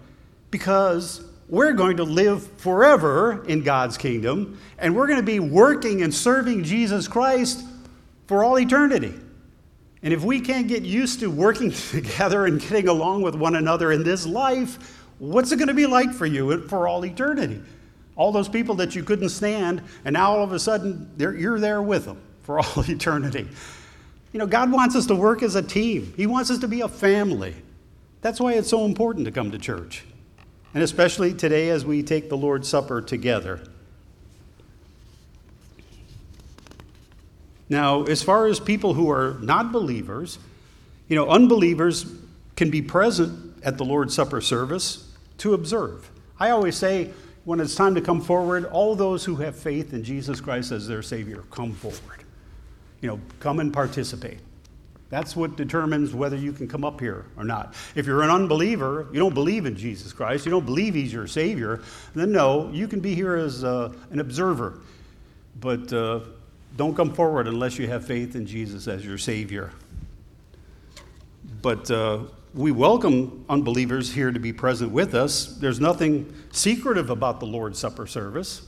because 0.50 1.22
we're 1.50 1.74
going 1.74 1.98
to 1.98 2.04
live 2.04 2.46
forever 2.58 3.46
in 3.46 3.64
God's 3.64 3.98
kingdom, 3.98 4.60
and 4.80 4.96
we're 4.96 5.08
going 5.08 5.20
to 5.20 5.26
be 5.26 5.40
working 5.40 6.02
and 6.02 6.14
serving 6.14 6.64
Jesus 6.64 7.08
Christ 7.08 7.64
for 8.28 8.44
all 8.44 8.60
eternity. 8.60 9.14
And 10.04 10.14
if 10.14 10.24
we 10.24 10.40
can't 10.40 10.68
get 10.68 10.84
used 10.84 11.20
to 11.22 11.30
working 11.30 11.72
together 11.92 12.46
and 12.46 12.60
getting 12.60 12.88
along 12.88 13.22
with 13.22 13.36
one 13.36 13.56
another 13.56 13.92
in 13.92 14.04
this 14.04 14.26
life, 14.26 15.07
What's 15.20 15.52
it 15.52 15.58
going 15.58 15.68
to 15.68 15.74
be 15.74 15.88
like 15.88 16.14
for 16.14 16.26
you 16.26 16.68
for 16.68 16.88
all 16.88 17.06
eternity? 17.06 17.62
All 18.16 18.32
those 18.32 18.50
people 18.50 18.76
that 18.76 18.96
you 18.96 19.04
couldn't 19.04 19.30
stand, 19.30 19.82
and 20.06 20.14
now 20.14 20.32
all 20.32 20.44
of 20.44 20.52
a 20.52 20.60
sudden 20.60 21.12
you're 21.18 21.60
there 21.60 21.82
with 21.82 22.06
them 22.06 22.22
for 22.44 22.60
all 22.62 22.90
eternity. 22.90 23.48
You 24.34 24.40
know, 24.40 24.48
God 24.48 24.72
wants 24.72 24.96
us 24.96 25.06
to 25.08 25.16
work 25.16 25.42
as 25.44 25.56
a 25.56 25.62
team, 25.62 26.14
He 26.16 26.28
wants 26.28 26.52
us 26.52 26.60
to 26.60 26.68
be 26.68 26.82
a 26.82 26.88
family. 26.88 27.56
That's 28.22 28.40
why 28.40 28.54
it's 28.54 28.70
so 28.70 28.86
important 28.86 29.26
to 29.26 29.32
come 29.32 29.52
to 29.52 29.60
church, 29.60 30.04
and 30.74 30.84
especially 30.84 31.34
today 31.34 31.70
as 31.70 31.86
we 31.86 32.04
take 32.04 32.30
the 32.30 32.38
Lord's 32.38 32.68
Supper 32.68 33.02
together. 33.02 33.62
Now, 37.70 38.04
as 38.04 38.24
far 38.24 38.48
as 38.48 38.60
people 38.60 38.94
who 38.94 39.10
are 39.12 39.38
not 39.42 39.72
believers, 39.72 40.40
you 41.08 41.16
know, 41.16 41.30
unbelievers 41.30 42.06
can 42.56 42.70
be 42.70 42.82
present 42.82 43.62
at 43.64 43.78
the 43.78 43.86
Lord's 43.86 44.14
Supper 44.14 44.42
service, 44.42 45.07
to 45.38 45.54
observe. 45.54 46.10
I 46.40 46.52
always 46.52 46.76
say, 46.76 47.12
when 47.46 47.60
it's 47.60 47.76
time 47.76 47.96
to 47.96 48.02
come 48.02 48.22
forward, 48.22 48.66
all 48.66 48.96
those 48.96 49.24
who 49.24 49.38
have 49.38 49.56
faith 49.56 49.94
in 49.94 50.04
Jesus 50.04 50.42
Christ 50.42 50.72
as 50.72 50.88
their 50.88 51.02
Savior, 51.02 51.44
come 51.50 51.74
forward. 51.74 52.24
You 53.02 53.08
know, 53.08 53.20
come 53.40 53.60
and 53.60 53.72
participate. 53.72 54.40
That's 55.10 55.36
what 55.36 55.56
determines 55.56 56.14
whether 56.14 56.36
you 56.36 56.52
can 56.52 56.68
come 56.68 56.84
up 56.84 57.00
here 57.00 57.26
or 57.38 57.46
not. 57.46 57.76
If 57.96 58.06
you're 58.06 58.24
an 58.24 58.30
unbeliever, 58.30 59.08
you 59.14 59.20
don't 59.20 59.34
believe 59.34 59.66
in 59.66 59.78
Jesus 59.78 60.12
Christ, 60.12 60.46
you 60.46 60.52
don't 60.52 60.66
believe 60.66 60.94
He's 60.94 61.14
your 61.14 61.28
Savior, 61.28 61.82
then 62.14 62.32
no, 62.32 62.70
you 62.74 62.88
can 62.88 63.00
be 63.00 63.16
here 63.16 63.36
as 63.36 63.64
uh, 63.64 63.94
an 64.12 64.20
observer. 64.20 64.82
But 65.62 65.92
uh, 65.94 66.20
don't 66.76 66.96
come 66.96 67.14
forward 67.14 67.48
unless 67.48 67.80
you 67.80 67.88
have 67.88 68.06
faith 68.06 68.36
in 68.36 68.46
Jesus 68.46 68.88
as 68.88 69.06
your 69.06 69.18
Savior. 69.18 69.72
But 71.62 71.90
uh, 71.90 72.24
we 72.58 72.72
welcome 72.72 73.46
unbelievers 73.50 74.12
here 74.12 74.32
to 74.32 74.40
be 74.40 74.52
present 74.52 74.92
with 74.92 75.14
us. 75.14 75.46
There's 75.46 75.80
nothing 75.80 76.34
secretive 76.52 77.12
about 77.12 77.40
the 77.40 77.46
Lord's 77.46 77.78
Supper 77.78 78.08
service. 78.08 78.64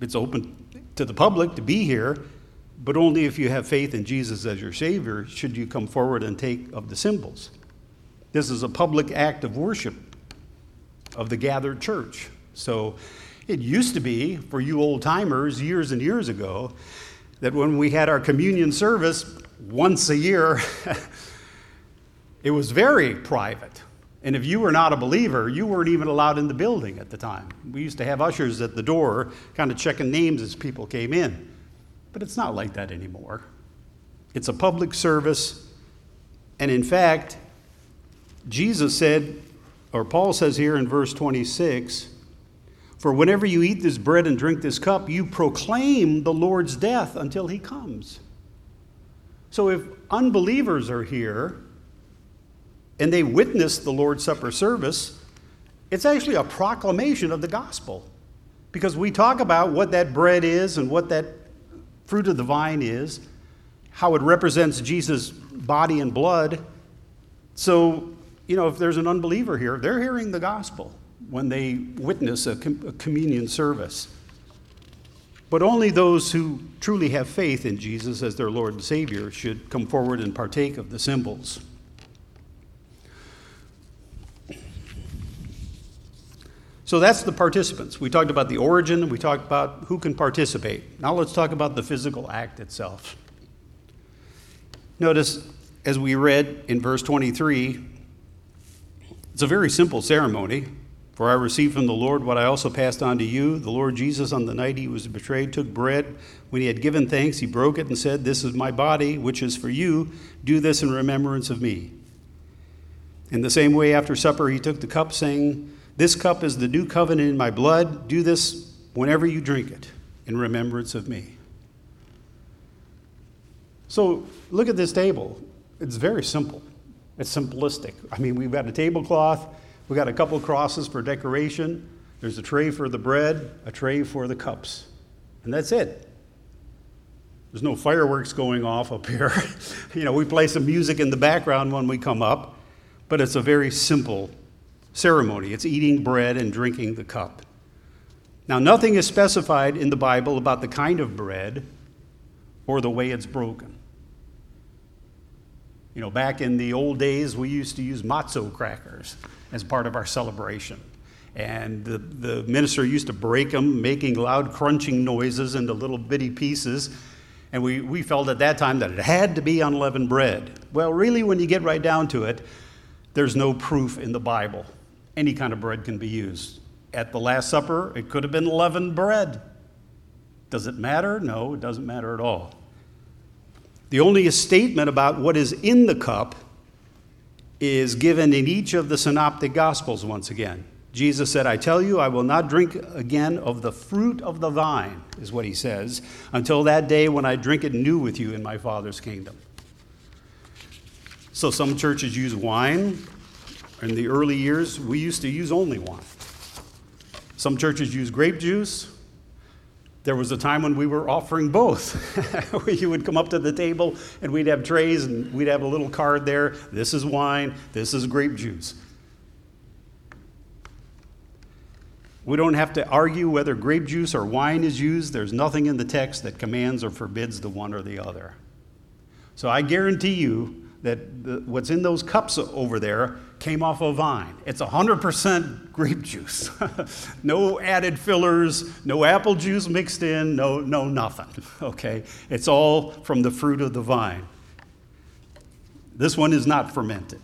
It's 0.00 0.14
open 0.14 0.56
to 0.96 1.04
the 1.04 1.12
public 1.12 1.54
to 1.56 1.60
be 1.60 1.84
here, 1.84 2.16
but 2.82 2.96
only 2.96 3.26
if 3.26 3.38
you 3.38 3.50
have 3.50 3.68
faith 3.68 3.92
in 3.92 4.06
Jesus 4.06 4.46
as 4.46 4.62
your 4.62 4.72
Savior 4.72 5.26
should 5.26 5.58
you 5.58 5.66
come 5.66 5.86
forward 5.86 6.22
and 6.22 6.38
take 6.38 6.72
of 6.72 6.88
the 6.88 6.96
symbols. 6.96 7.50
This 8.32 8.48
is 8.48 8.62
a 8.62 8.68
public 8.68 9.12
act 9.12 9.44
of 9.44 9.58
worship 9.58 9.94
of 11.14 11.28
the 11.28 11.36
gathered 11.36 11.82
church. 11.82 12.30
So 12.54 12.94
it 13.46 13.60
used 13.60 13.92
to 13.92 14.00
be, 14.00 14.36
for 14.36 14.58
you 14.58 14.80
old 14.80 15.02
timers, 15.02 15.60
years 15.60 15.92
and 15.92 16.00
years 16.00 16.30
ago, 16.30 16.72
that 17.40 17.52
when 17.52 17.76
we 17.76 17.90
had 17.90 18.08
our 18.08 18.20
communion 18.20 18.72
service 18.72 19.38
once 19.68 20.08
a 20.08 20.16
year, 20.16 20.62
it 22.42 22.50
was 22.50 22.70
very 22.70 23.14
private. 23.14 23.82
And 24.22 24.34
if 24.34 24.44
you 24.44 24.60
were 24.60 24.72
not 24.72 24.92
a 24.92 24.96
believer, 24.96 25.48
you 25.48 25.66
weren't 25.66 25.88
even 25.88 26.08
allowed 26.08 26.38
in 26.38 26.48
the 26.48 26.54
building 26.54 26.98
at 26.98 27.10
the 27.10 27.16
time. 27.16 27.48
We 27.70 27.82
used 27.82 27.98
to 27.98 28.04
have 28.04 28.20
ushers 28.20 28.60
at 28.60 28.74
the 28.74 28.82
door 28.82 29.32
kind 29.54 29.70
of 29.70 29.76
checking 29.76 30.10
names 30.10 30.42
as 30.42 30.54
people 30.54 30.86
came 30.86 31.12
in. 31.12 31.48
But 32.12 32.22
it's 32.22 32.36
not 32.36 32.54
like 32.54 32.72
that 32.74 32.90
anymore. 32.90 33.42
It's 34.34 34.48
a 34.48 34.52
public 34.52 34.92
service. 34.92 35.66
And 36.58 36.70
in 36.70 36.82
fact, 36.82 37.36
Jesus 38.48 38.96
said, 38.96 39.40
or 39.92 40.04
Paul 40.04 40.32
says 40.32 40.56
here 40.56 40.76
in 40.76 40.88
verse 40.88 41.12
26, 41.12 42.08
for 42.98 43.12
whenever 43.12 43.46
you 43.46 43.62
eat 43.62 43.82
this 43.82 43.96
bread 43.96 44.26
and 44.26 44.36
drink 44.36 44.60
this 44.60 44.78
cup, 44.78 45.08
you 45.08 45.24
proclaim 45.24 46.24
the 46.24 46.32
Lord's 46.32 46.74
death 46.74 47.14
until 47.14 47.46
he 47.46 47.58
comes. 47.58 48.18
So 49.50 49.68
if 49.68 49.82
unbelievers 50.10 50.90
are 50.90 51.04
here 51.04 51.62
and 53.00 53.12
they 53.12 53.22
witness 53.22 53.78
the 53.78 53.92
Lord's 53.92 54.24
Supper 54.24 54.50
service, 54.50 55.18
it's 55.90 56.04
actually 56.04 56.34
a 56.34 56.44
proclamation 56.44 57.32
of 57.32 57.40
the 57.40 57.48
gospel. 57.48 58.04
Because 58.72 58.96
we 58.96 59.10
talk 59.10 59.40
about 59.40 59.70
what 59.70 59.90
that 59.92 60.12
bread 60.12 60.44
is 60.44 60.78
and 60.78 60.90
what 60.90 61.08
that 61.08 61.26
fruit 62.06 62.28
of 62.28 62.36
the 62.36 62.42
vine 62.42 62.82
is, 62.82 63.20
how 63.90 64.14
it 64.14 64.22
represents 64.22 64.80
Jesus' 64.80 65.30
body 65.30 66.00
and 66.00 66.12
blood. 66.12 66.64
So, 67.54 68.10
you 68.46 68.56
know, 68.56 68.68
if 68.68 68.78
there's 68.78 68.96
an 68.96 69.06
unbeliever 69.06 69.58
here, 69.58 69.78
they're 69.78 70.00
hearing 70.00 70.30
the 70.30 70.40
gospel 70.40 70.92
when 71.30 71.48
they 71.48 71.74
witness 71.96 72.46
a, 72.46 72.56
com- 72.56 72.84
a 72.86 72.92
communion 72.92 73.48
service. 73.48 74.08
But 75.50 75.62
only 75.62 75.90
those 75.90 76.32
who 76.32 76.60
truly 76.80 77.08
have 77.10 77.28
faith 77.28 77.64
in 77.64 77.78
Jesus 77.78 78.22
as 78.22 78.36
their 78.36 78.50
Lord 78.50 78.74
and 78.74 78.84
Savior 78.84 79.30
should 79.30 79.70
come 79.70 79.86
forward 79.86 80.20
and 80.20 80.34
partake 80.34 80.76
of 80.76 80.90
the 80.90 80.98
symbols. 80.98 81.60
So 86.88 86.98
that's 86.98 87.22
the 87.22 87.32
participants. 87.32 88.00
We 88.00 88.08
talked 88.08 88.30
about 88.30 88.48
the 88.48 88.56
origin, 88.56 89.10
we 89.10 89.18
talked 89.18 89.44
about 89.44 89.84
who 89.88 89.98
can 89.98 90.14
participate. 90.14 90.98
Now 90.98 91.12
let's 91.12 91.34
talk 91.34 91.52
about 91.52 91.74
the 91.74 91.82
physical 91.82 92.30
act 92.30 92.60
itself. 92.60 93.14
Notice, 94.98 95.46
as 95.84 95.98
we 95.98 96.14
read 96.14 96.64
in 96.66 96.80
verse 96.80 97.02
23, 97.02 97.84
it's 99.34 99.42
a 99.42 99.46
very 99.46 99.68
simple 99.68 100.00
ceremony. 100.00 100.68
For 101.12 101.28
I 101.28 101.34
received 101.34 101.74
from 101.74 101.86
the 101.86 101.92
Lord 101.92 102.24
what 102.24 102.38
I 102.38 102.46
also 102.46 102.70
passed 102.70 103.02
on 103.02 103.18
to 103.18 103.24
you. 103.24 103.58
The 103.58 103.70
Lord 103.70 103.94
Jesus, 103.94 104.32
on 104.32 104.46
the 104.46 104.54
night 104.54 104.78
he 104.78 104.88
was 104.88 105.06
betrayed, 105.08 105.52
took 105.52 105.66
bread. 105.66 106.16
When 106.48 106.62
he 106.62 106.68
had 106.68 106.80
given 106.80 107.06
thanks, 107.06 107.36
he 107.36 107.44
broke 107.46 107.76
it 107.76 107.88
and 107.88 107.98
said, 107.98 108.24
This 108.24 108.44
is 108.44 108.54
my 108.54 108.70
body, 108.70 109.18
which 109.18 109.42
is 109.42 109.58
for 109.58 109.68
you. 109.68 110.10
Do 110.42 110.58
this 110.58 110.82
in 110.82 110.90
remembrance 110.90 111.50
of 111.50 111.60
me. 111.60 111.92
In 113.30 113.42
the 113.42 113.50
same 113.50 113.74
way, 113.74 113.92
after 113.92 114.16
supper, 114.16 114.48
he 114.48 114.58
took 114.58 114.80
the 114.80 114.86
cup, 114.86 115.12
saying, 115.12 115.74
This 115.98 116.14
cup 116.14 116.44
is 116.44 116.58
the 116.58 116.68
new 116.68 116.86
covenant 116.86 117.28
in 117.28 117.36
my 117.36 117.50
blood. 117.50 118.06
Do 118.06 118.22
this 118.22 118.72
whenever 118.94 119.26
you 119.26 119.40
drink 119.40 119.72
it 119.72 119.90
in 120.26 120.38
remembrance 120.38 120.94
of 120.94 121.08
me. 121.08 121.32
So 123.88 124.24
look 124.52 124.68
at 124.68 124.76
this 124.76 124.92
table. 124.92 125.40
It's 125.80 125.96
very 125.96 126.22
simple, 126.22 126.62
it's 127.18 127.36
simplistic. 127.36 127.94
I 128.12 128.18
mean, 128.18 128.36
we've 128.36 128.50
got 128.50 128.66
a 128.66 128.72
tablecloth 128.72 129.46
we've 129.88 129.96
got 129.96 130.06
a 130.06 130.12
couple 130.12 130.38
crosses 130.38 130.86
for 130.86 131.02
decoration. 131.02 131.88
There's 132.20 132.38
a 132.38 132.42
tray 132.42 132.70
for 132.70 132.88
the 132.88 132.98
bread, 132.98 133.50
a 133.64 133.72
tray 133.72 134.04
for 134.04 134.28
the 134.28 134.36
cups. 134.36 134.86
And 135.42 135.52
that's 135.52 135.72
it. 135.72 136.08
There's 137.50 137.62
no 137.62 137.74
fireworks 137.74 138.32
going 138.32 138.64
off 138.64 138.92
up 138.92 139.06
here. 139.06 139.32
you 139.94 140.04
know, 140.04 140.12
we 140.12 140.24
play 140.24 140.46
some 140.46 140.64
music 140.64 141.00
in 141.00 141.10
the 141.10 141.16
background 141.16 141.72
when 141.72 141.88
we 141.88 141.98
come 141.98 142.22
up, 142.22 142.56
but 143.08 143.20
it's 143.20 143.34
a 143.34 143.40
very 143.40 143.70
simple 143.72 144.30
ceremony. 144.98 145.52
It's 145.52 145.64
eating 145.64 146.02
bread 146.02 146.36
and 146.36 146.52
drinking 146.52 146.96
the 146.96 147.04
cup. 147.04 147.42
Now, 148.48 148.58
nothing 148.58 148.94
is 148.94 149.06
specified 149.06 149.76
in 149.76 149.90
the 149.90 149.96
Bible 149.96 150.38
about 150.38 150.60
the 150.60 150.68
kind 150.68 151.00
of 151.00 151.16
bread 151.16 151.66
or 152.66 152.80
the 152.80 152.90
way 152.90 153.10
it's 153.10 153.26
broken. 153.26 153.78
You 155.94 156.00
know, 156.00 156.10
back 156.10 156.40
in 156.40 156.56
the 156.56 156.72
old 156.72 156.98
days, 156.98 157.36
we 157.36 157.48
used 157.48 157.76
to 157.76 157.82
use 157.82 158.02
matzo 158.02 158.52
crackers 158.52 159.16
as 159.52 159.64
part 159.64 159.86
of 159.86 159.96
our 159.96 160.06
celebration. 160.06 160.80
And 161.34 161.84
the, 161.84 161.98
the 161.98 162.42
minister 162.44 162.84
used 162.84 163.08
to 163.08 163.12
break 163.12 163.50
them, 163.50 163.82
making 163.82 164.14
loud 164.14 164.52
crunching 164.52 165.04
noises 165.04 165.54
into 165.54 165.72
little 165.72 165.98
bitty 165.98 166.30
pieces. 166.30 166.90
And 167.52 167.62
we, 167.62 167.80
we 167.80 168.02
felt 168.02 168.28
at 168.28 168.38
that 168.38 168.58
time 168.58 168.78
that 168.78 168.90
it 168.90 168.98
had 168.98 169.36
to 169.36 169.42
be 169.42 169.60
unleavened 169.60 170.08
bread. 170.08 170.58
Well, 170.72 170.92
really, 170.92 171.22
when 171.22 171.38
you 171.38 171.46
get 171.46 171.62
right 171.62 171.82
down 171.82 172.08
to 172.08 172.24
it, 172.24 172.42
there's 173.14 173.36
no 173.36 173.52
proof 173.54 173.98
in 173.98 174.12
the 174.12 174.20
Bible. 174.20 174.64
Any 175.18 175.34
kind 175.34 175.52
of 175.52 175.58
bread 175.58 175.82
can 175.84 175.98
be 175.98 176.06
used. 176.06 176.60
At 176.94 177.10
the 177.10 177.18
Last 177.18 177.50
Supper, 177.50 177.92
it 177.96 178.08
could 178.08 178.22
have 178.22 178.30
been 178.30 178.46
leavened 178.46 178.94
bread. 178.94 179.40
Does 180.48 180.68
it 180.68 180.76
matter? 180.76 181.18
No, 181.18 181.54
it 181.54 181.60
doesn't 181.60 181.84
matter 181.84 182.14
at 182.14 182.20
all. 182.20 182.54
The 183.90 183.98
only 183.98 184.30
statement 184.30 184.88
about 184.88 185.18
what 185.18 185.36
is 185.36 185.52
in 185.52 185.86
the 185.86 185.96
cup 185.96 186.36
is 187.58 187.96
given 187.96 188.32
in 188.32 188.46
each 188.46 188.74
of 188.74 188.88
the 188.88 188.96
synoptic 188.96 189.54
gospels 189.54 190.04
once 190.04 190.30
again. 190.30 190.64
Jesus 190.92 191.32
said, 191.32 191.48
I 191.48 191.56
tell 191.56 191.82
you, 191.82 191.98
I 191.98 192.06
will 192.06 192.22
not 192.22 192.48
drink 192.48 192.76
again 192.94 193.38
of 193.38 193.60
the 193.60 193.72
fruit 193.72 194.22
of 194.22 194.38
the 194.38 194.50
vine, 194.50 195.02
is 195.20 195.32
what 195.32 195.44
he 195.44 195.52
says, 195.52 196.00
until 196.32 196.62
that 196.62 196.86
day 196.86 197.08
when 197.08 197.24
I 197.24 197.34
drink 197.34 197.64
it 197.64 197.74
new 197.74 197.98
with 197.98 198.20
you 198.20 198.34
in 198.34 198.42
my 198.44 198.56
Father's 198.56 199.00
kingdom. 199.00 199.36
So 201.32 201.50
some 201.50 201.76
churches 201.76 202.16
use 202.16 202.36
wine. 202.36 202.98
In 203.82 203.94
the 203.94 204.08
early 204.08 204.36
years, 204.36 204.80
we 204.80 204.98
used 204.98 205.22
to 205.22 205.28
use 205.28 205.52
only 205.52 205.78
wine. 205.78 206.00
Some 207.36 207.56
churches 207.56 207.94
use 207.94 208.10
grape 208.10 208.40
juice. 208.40 208.92
There 210.02 210.16
was 210.16 210.32
a 210.32 210.36
time 210.36 210.62
when 210.62 210.74
we 210.74 210.86
were 210.86 211.08
offering 211.08 211.50
both. 211.50 211.94
you 212.80 212.90
would 212.90 213.04
come 213.04 213.16
up 213.16 213.28
to 213.28 213.38
the 213.38 213.52
table 213.52 213.94
and 214.22 214.32
we'd 214.32 214.46
have 214.46 214.64
trays 214.64 215.04
and 215.04 215.32
we'd 215.32 215.48
have 215.48 215.62
a 215.62 215.66
little 215.66 215.90
card 215.90 216.26
there. 216.26 216.50
This 216.72 216.94
is 216.94 217.04
wine, 217.04 217.54
this 217.72 217.94
is 217.94 218.06
grape 218.06 218.34
juice. 218.34 218.74
We 222.24 222.36
don't 222.36 222.54
have 222.54 222.72
to 222.74 222.86
argue 222.88 223.30
whether 223.30 223.54
grape 223.54 223.86
juice 223.86 224.14
or 224.14 224.24
wine 224.24 224.64
is 224.64 224.80
used. 224.80 225.12
There's 225.12 225.32
nothing 225.32 225.66
in 225.66 225.76
the 225.76 225.84
text 225.84 226.24
that 226.24 226.38
commands 226.38 226.82
or 226.82 226.90
forbids 226.90 227.40
the 227.40 227.48
one 227.48 227.72
or 227.72 227.82
the 227.82 227.98
other. 227.98 228.34
So 229.34 229.48
I 229.48 229.62
guarantee 229.62 230.14
you 230.14 230.67
that 230.82 231.24
the, 231.24 231.42
what's 231.46 231.70
in 231.70 231.82
those 231.82 232.02
cups 232.02 232.38
over 232.38 232.78
there 232.78 233.18
came 233.38 233.62
off 233.62 233.80
a 233.80 233.92
vine. 233.92 234.34
It's 234.46 234.60
100% 234.60 235.72
grape 235.72 236.02
juice. 236.02 236.50
no 237.22 237.60
added 237.60 237.98
fillers, 237.98 238.84
no 238.84 239.04
apple 239.04 239.34
juice 239.34 239.68
mixed 239.68 240.02
in, 240.02 240.36
no, 240.36 240.60
no 240.60 240.84
nothing. 240.84 241.26
Okay? 241.62 242.04
It's 242.30 242.48
all 242.48 242.92
from 242.92 243.22
the 243.22 243.30
fruit 243.30 243.60
of 243.60 243.72
the 243.72 243.80
vine. 243.80 244.26
This 245.94 246.16
one 246.16 246.32
is 246.32 246.46
not 246.46 246.72
fermented, 246.72 247.22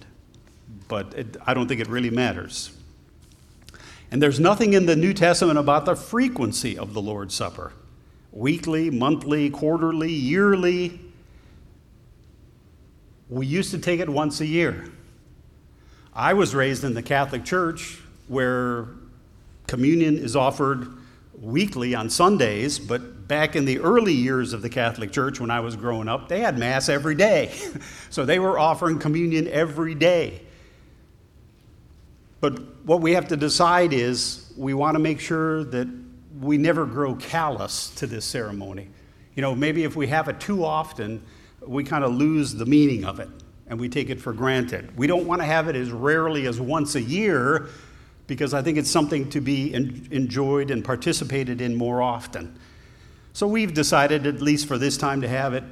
but 0.88 1.14
it, 1.14 1.36
I 1.46 1.54
don't 1.54 1.68
think 1.68 1.80
it 1.80 1.88
really 1.88 2.10
matters. 2.10 2.72
And 4.10 4.20
there's 4.20 4.40
nothing 4.40 4.72
in 4.72 4.86
the 4.86 4.96
New 4.96 5.14
Testament 5.14 5.58
about 5.58 5.84
the 5.84 5.94
frequency 5.94 6.76
of 6.76 6.92
the 6.92 7.00
Lord's 7.00 7.34
Supper 7.34 7.72
weekly, 8.32 8.90
monthly, 8.90 9.48
quarterly, 9.48 10.12
yearly 10.12 11.00
We 13.28 13.46
used 13.46 13.70
to 13.70 13.78
take 13.78 14.00
it 14.00 14.08
once 14.08 14.40
a 14.40 14.46
year. 14.46 14.90
I 16.12 16.34
was 16.34 16.54
raised 16.54 16.84
in 16.84 16.94
the 16.94 17.02
Catholic 17.02 17.44
Church 17.44 17.98
where 18.28 18.88
communion 19.66 20.16
is 20.16 20.36
offered 20.36 20.88
weekly 21.40 21.94
on 21.94 22.10
Sundays, 22.10 22.78
but 22.78 23.26
back 23.26 23.56
in 23.56 23.64
the 23.64 23.80
early 23.80 24.12
years 24.12 24.52
of 24.52 24.62
the 24.62 24.68
Catholic 24.68 25.12
Church 25.12 25.40
when 25.40 25.50
I 25.50 25.60
was 25.60 25.76
growing 25.76 26.08
up, 26.08 26.28
they 26.28 26.40
had 26.40 26.58
Mass 26.58 26.88
every 26.88 27.14
day. 27.14 27.52
so 28.10 28.24
they 28.24 28.38
were 28.38 28.58
offering 28.58 28.98
communion 28.98 29.48
every 29.48 29.94
day. 29.94 30.42
But 32.40 32.84
what 32.84 33.00
we 33.00 33.12
have 33.12 33.28
to 33.28 33.36
decide 33.36 33.92
is 33.94 34.52
we 34.56 34.74
want 34.74 34.96
to 34.96 34.98
make 34.98 35.18
sure 35.18 35.64
that 35.64 35.88
we 36.40 36.58
never 36.58 36.84
grow 36.84 37.14
callous 37.14 37.88
to 37.96 38.06
this 38.06 38.24
ceremony. 38.26 38.88
You 39.34 39.40
know, 39.40 39.54
maybe 39.54 39.84
if 39.84 39.96
we 39.96 40.08
have 40.08 40.28
it 40.28 40.40
too 40.40 40.64
often, 40.64 41.22
we 41.66 41.84
kind 41.84 42.04
of 42.04 42.12
lose 42.14 42.54
the 42.54 42.66
meaning 42.66 43.04
of 43.04 43.20
it 43.20 43.28
and 43.66 43.80
we 43.80 43.88
take 43.88 44.10
it 44.10 44.20
for 44.20 44.32
granted. 44.32 44.96
We 44.96 45.06
don't 45.06 45.26
want 45.26 45.40
to 45.40 45.46
have 45.46 45.68
it 45.68 45.76
as 45.76 45.90
rarely 45.90 46.46
as 46.46 46.60
once 46.60 46.94
a 46.94 47.00
year 47.00 47.68
because 48.26 48.54
I 48.54 48.62
think 48.62 48.78
it's 48.78 48.90
something 48.90 49.28
to 49.30 49.40
be 49.40 49.74
enjoyed 49.74 50.70
and 50.70 50.84
participated 50.84 51.60
in 51.60 51.74
more 51.74 52.02
often. 52.02 52.58
So 53.32 53.46
we've 53.46 53.74
decided, 53.74 54.26
at 54.26 54.40
least 54.40 54.66
for 54.66 54.78
this 54.78 54.96
time, 54.96 55.20
to 55.22 55.28
have 55.28 55.54
it 55.54 55.64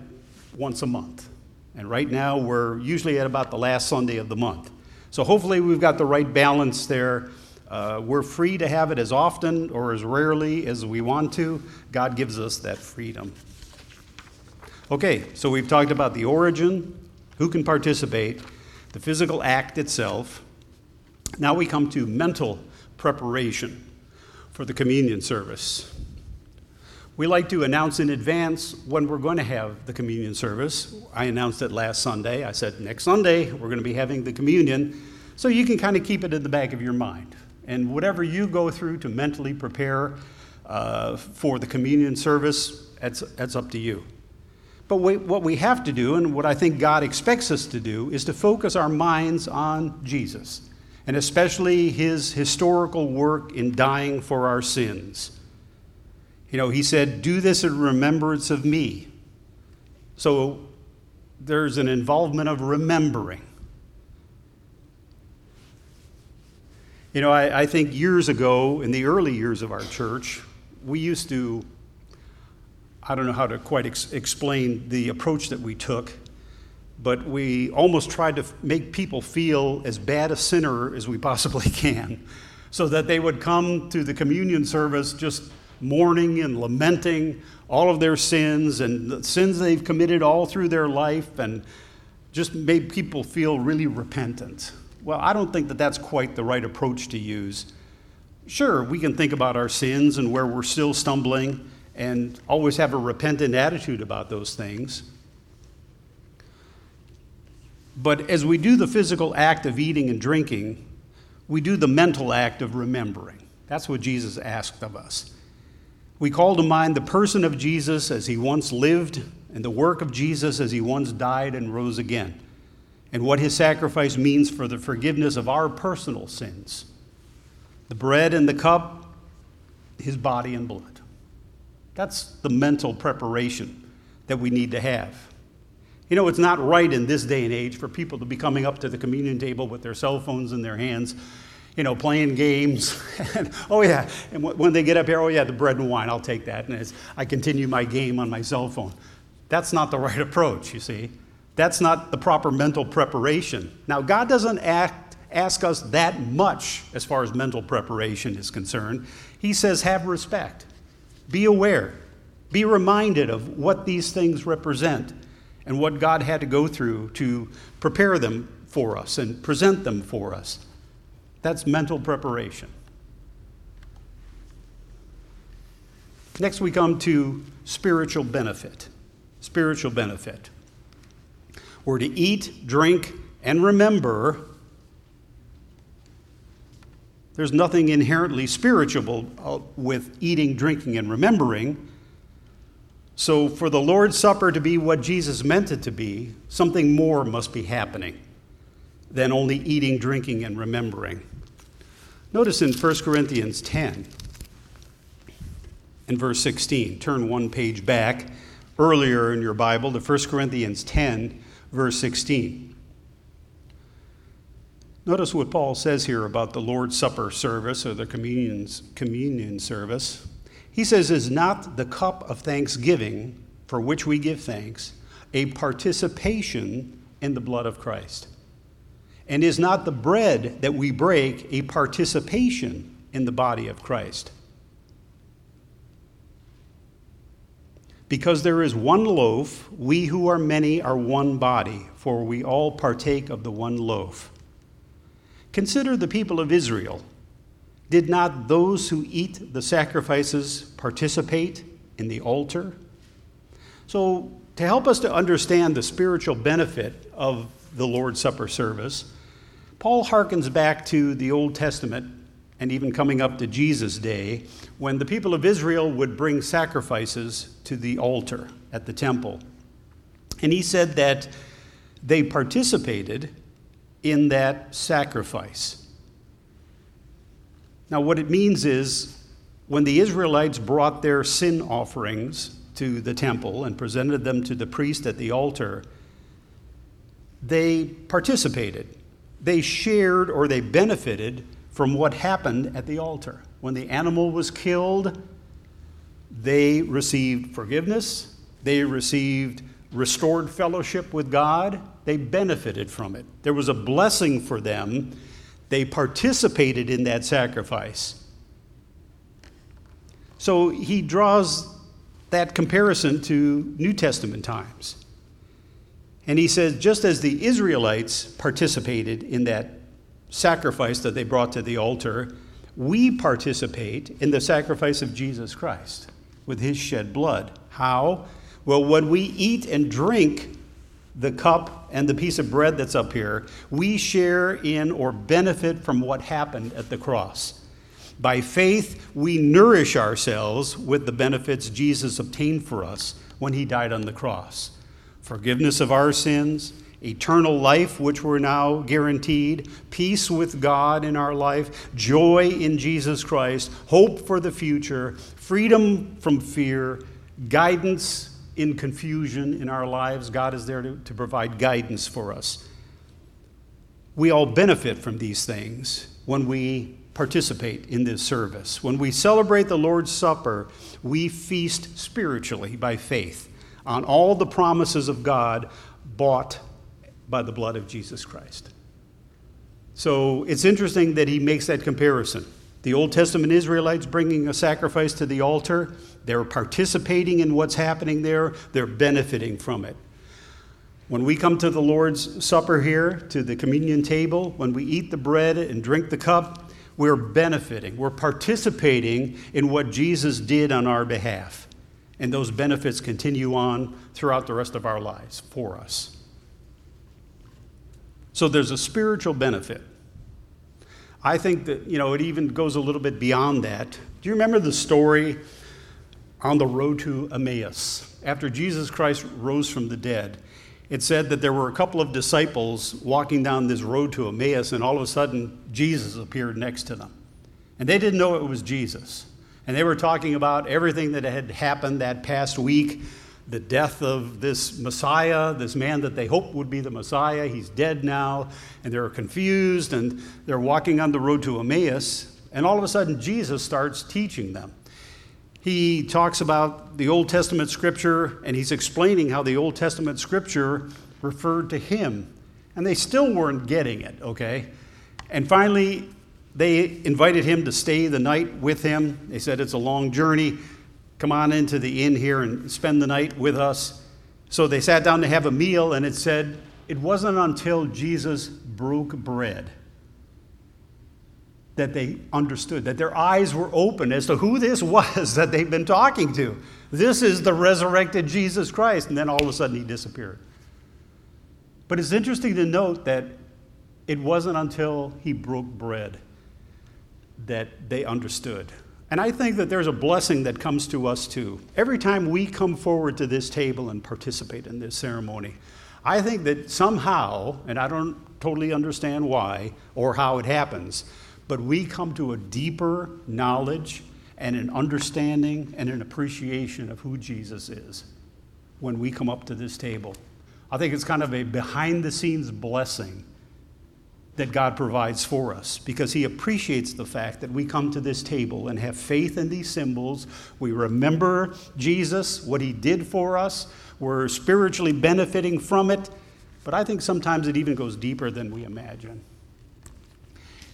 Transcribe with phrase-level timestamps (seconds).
[0.56, 1.28] once a month.
[1.74, 4.70] And right now, we're usually at about the last Sunday of the month.
[5.10, 7.30] So hopefully, we've got the right balance there.
[7.70, 11.62] Uh, we're free to have it as often or as rarely as we want to.
[11.90, 13.32] God gives us that freedom.
[14.92, 17.08] Okay, so we've talked about the origin,
[17.38, 18.42] who can participate,
[18.92, 20.44] the physical act itself.
[21.38, 22.58] Now we come to mental
[22.98, 23.90] preparation
[24.50, 25.98] for the communion service.
[27.16, 30.94] We like to announce in advance when we're going to have the communion service.
[31.14, 32.44] I announced it last Sunday.
[32.44, 35.00] I said, next Sunday, we're going to be having the communion.
[35.36, 37.34] So you can kind of keep it in the back of your mind.
[37.66, 40.16] And whatever you go through to mentally prepare
[40.66, 44.04] uh, for the communion service, that's, that's up to you.
[44.92, 47.80] But we, what we have to do, and what I think God expects us to
[47.80, 50.68] do, is to focus our minds on Jesus,
[51.06, 55.40] and especially his historical work in dying for our sins.
[56.50, 59.08] You know, he said, Do this in remembrance of me.
[60.18, 60.60] So
[61.40, 63.40] there's an involvement of remembering.
[67.14, 70.42] You know, I, I, think years ago, in the early years of our church,
[70.84, 71.64] we used to,
[73.04, 76.12] I don't know how to quite ex- explain the approach that we took,
[77.02, 81.68] but we almost tried to make people feel as bad a sinner as we possibly
[81.70, 82.24] can,
[82.70, 87.98] so that they would come to the communion service just mourning and lamenting all of
[87.98, 91.64] their sins and the sins they've committed all through their life, and
[92.30, 94.72] just made people feel really repentant.
[95.02, 97.72] Well, I don't think that that's quite the right approach to use.
[98.46, 102.94] Sure, we can think about our sins and where we're still stumbling and always have
[102.94, 105.02] a repentant attitude about those things.
[107.96, 110.84] But as we do the physical act of eating and drinking,
[111.48, 113.46] we do the mental act of remembering.
[113.66, 115.32] That's what Jesus asked of us.
[116.18, 120.00] We call to mind the person of Jesus as he once lived and the work
[120.00, 122.40] of Jesus as he once died and rose again
[123.12, 126.86] and what his sacrifice means for the forgiveness of our personal sins.
[127.88, 129.04] The bread and the cup,
[129.98, 130.91] his body and blood.
[131.94, 133.90] That's the mental preparation
[134.26, 135.14] that we need to have.
[136.08, 138.66] You know, it's not right in this day and age for people to be coming
[138.66, 141.14] up to the communion table with their cell phones in their hands,
[141.76, 143.00] you know, playing games.
[143.34, 144.08] and, oh, yeah.
[144.30, 146.66] And when they get up here, oh, yeah, the bread and wine, I'll take that.
[146.68, 148.92] And as I continue my game on my cell phone.
[149.48, 151.10] That's not the right approach, you see.
[151.56, 153.78] That's not the proper mental preparation.
[153.86, 159.06] Now, God doesn't act, ask us that much as far as mental preparation is concerned.
[159.38, 160.64] He says, have respect,
[161.32, 161.94] be aware,
[162.52, 165.12] be reminded of what these things represent
[165.66, 167.48] and what God had to go through to
[167.80, 170.64] prepare them for us and present them for us.
[171.40, 172.68] That's mental preparation.
[176.38, 178.88] Next, we come to spiritual benefit.
[179.40, 180.50] Spiritual benefit.
[181.84, 184.46] We're to eat, drink, and remember.
[187.34, 191.88] There's nothing inherently spiritual uh, with eating, drinking, and remembering.
[193.16, 197.24] So, for the Lord's Supper to be what Jesus meant it to be, something more
[197.24, 198.18] must be happening
[199.10, 201.22] than only eating, drinking, and remembering.
[202.32, 204.06] Notice in 1 Corinthians 10
[206.08, 208.26] and verse 16, turn one page back
[208.78, 211.42] earlier in your Bible to 1 Corinthians 10
[211.72, 212.71] verse 16.
[215.04, 220.28] Notice what Paul says here about the Lord's Supper service or the communion service.
[220.70, 224.92] He says, Is not the cup of thanksgiving for which we give thanks
[225.34, 228.28] a participation in the blood of Christ?
[229.28, 234.30] And is not the bread that we break a participation in the body of Christ?
[238.08, 242.70] Because there is one loaf, we who are many are one body, for we all
[242.70, 244.31] partake of the one loaf.
[245.52, 247.02] Consider the people of Israel.
[247.90, 251.62] Did not those who eat the sacrifices participate
[251.98, 252.72] in the altar?
[253.86, 259.12] So to help us to understand the spiritual benefit of the Lord's Supper service,
[259.78, 262.10] Paul harkens back to the Old Testament
[262.60, 264.44] and even coming up to Jesus' day
[264.78, 269.40] when the people of Israel would bring sacrifices to the altar at the temple.
[270.40, 271.28] And he said that
[272.02, 273.34] they participated
[274.02, 275.86] in that sacrifice.
[277.90, 279.22] Now, what it means is
[279.68, 284.66] when the Israelites brought their sin offerings to the temple and presented them to the
[284.66, 285.84] priest at the altar,
[287.42, 288.96] they participated.
[289.40, 293.42] They shared or they benefited from what happened at the altar.
[293.60, 295.20] When the animal was killed,
[296.30, 299.62] they received forgiveness, they received
[299.92, 303.24] restored fellowship with God, they benefited from it.
[303.42, 305.16] There was a blessing for them.
[305.68, 308.24] They participated in that sacrifice.
[310.38, 311.72] So he draws
[312.30, 314.96] that comparison to New Testament times.
[316.26, 319.70] And he says, just as the Israelites participated in that
[320.30, 322.34] sacrifice that they brought to the altar,
[322.76, 326.10] we participate in the sacrifice of Jesus Christ
[326.46, 327.58] with his shed blood.
[327.70, 328.26] How?
[328.64, 330.56] Well, when we eat and drink
[331.14, 335.78] the cup and the piece of bread that's up here, we share in or benefit
[335.78, 337.60] from what happened at the cross.
[338.20, 343.92] By faith, we nourish ourselves with the benefits Jesus obtained for us when he died
[343.92, 344.70] on the cross
[345.20, 351.32] forgiveness of our sins, eternal life, which we're now guaranteed, peace with God in our
[351.32, 357.02] life, joy in Jesus Christ, hope for the future, freedom from fear,
[357.48, 360.30] guidance in confusion in our lives.
[360.30, 362.68] God is there to, to provide guidance for us.
[364.14, 368.82] We all benefit from these things when we participate in this service.
[368.82, 370.68] When we celebrate the Lord's Supper,
[371.02, 373.48] we feast spiritually by faith
[373.84, 375.70] on all the promises of God
[376.04, 376.58] bought
[377.28, 378.70] by the blood of Jesus Christ.
[379.94, 382.46] So it's interesting that he makes that comparison.
[382.82, 388.22] The Old Testament Israelites bringing a sacrifice to the altar, they're participating in what's happening
[388.22, 389.96] there, they're benefiting from it.
[391.08, 395.10] When we come to the Lord's Supper here, to the communion table, when we eat
[395.10, 397.96] the bread and drink the cup, we're benefiting.
[397.96, 401.68] We're participating in what Jesus did on our behalf.
[402.18, 406.16] And those benefits continue on throughout the rest of our lives for us.
[408.32, 409.82] So there's a spiritual benefit.
[411.24, 413.92] I think that, you know, it even goes a little bit beyond that.
[413.92, 415.38] Do you remember the story
[416.40, 418.16] on the road to Emmaus?
[418.24, 420.38] After Jesus Christ rose from the dead,
[420.90, 424.72] it said that there were a couple of disciples walking down this road to Emmaus,
[424.72, 427.12] and all of a sudden, Jesus appeared next to them.
[427.78, 429.26] And they didn't know it was Jesus.
[429.66, 433.00] And they were talking about everything that had happened that past week
[433.52, 437.46] the death of this Messiah, this man that they hoped would be the Messiah.
[437.46, 438.48] He's dead now,
[438.82, 442.88] and they're confused, and they're walking on the road to Emmaus, and all of a
[442.88, 444.72] sudden, Jesus starts teaching them.
[445.60, 450.88] He talks about the Old Testament scripture, and he's explaining how the Old Testament scripture
[451.20, 452.32] referred to him.
[452.74, 454.70] And they still weren't getting it, okay?
[455.28, 456.08] And finally,
[456.54, 459.18] they invited him to stay the night with him.
[459.28, 460.56] They said, It's a long journey.
[461.22, 464.02] Come on into the inn here and spend the night with us.
[464.50, 466.58] So they sat down to have a meal, and it said,
[466.88, 469.70] it wasn't until Jesus broke bread
[471.76, 475.70] that they understood, that their eyes were open as to who this was that they've
[475.70, 476.60] been talking to.
[476.90, 479.08] This is the resurrected Jesus Christ.
[479.08, 480.40] And then all of a sudden he disappeared.
[481.86, 483.26] But it's interesting to note that
[484.08, 486.18] it wasn't until he broke bread
[487.46, 488.72] that they understood.
[489.12, 491.60] And I think that there's a blessing that comes to us too.
[491.76, 495.56] Every time we come forward to this table and participate in this ceremony,
[496.02, 501.04] I think that somehow, and I don't totally understand why or how it happens,
[501.46, 504.02] but we come to a deeper knowledge
[504.38, 508.04] and an understanding and an appreciation of who Jesus is
[508.80, 510.14] when we come up to this table.
[510.70, 513.26] I think it's kind of a behind the scenes blessing
[514.36, 518.22] that God provides for us because He appreciates the fact that we come to this
[518.22, 520.26] table and have faith in these symbols.
[520.58, 523.66] We remember Jesus, what He did for us.
[524.00, 526.08] We're spiritually benefiting from it.
[526.64, 529.22] But I think sometimes it even goes deeper than we imagine.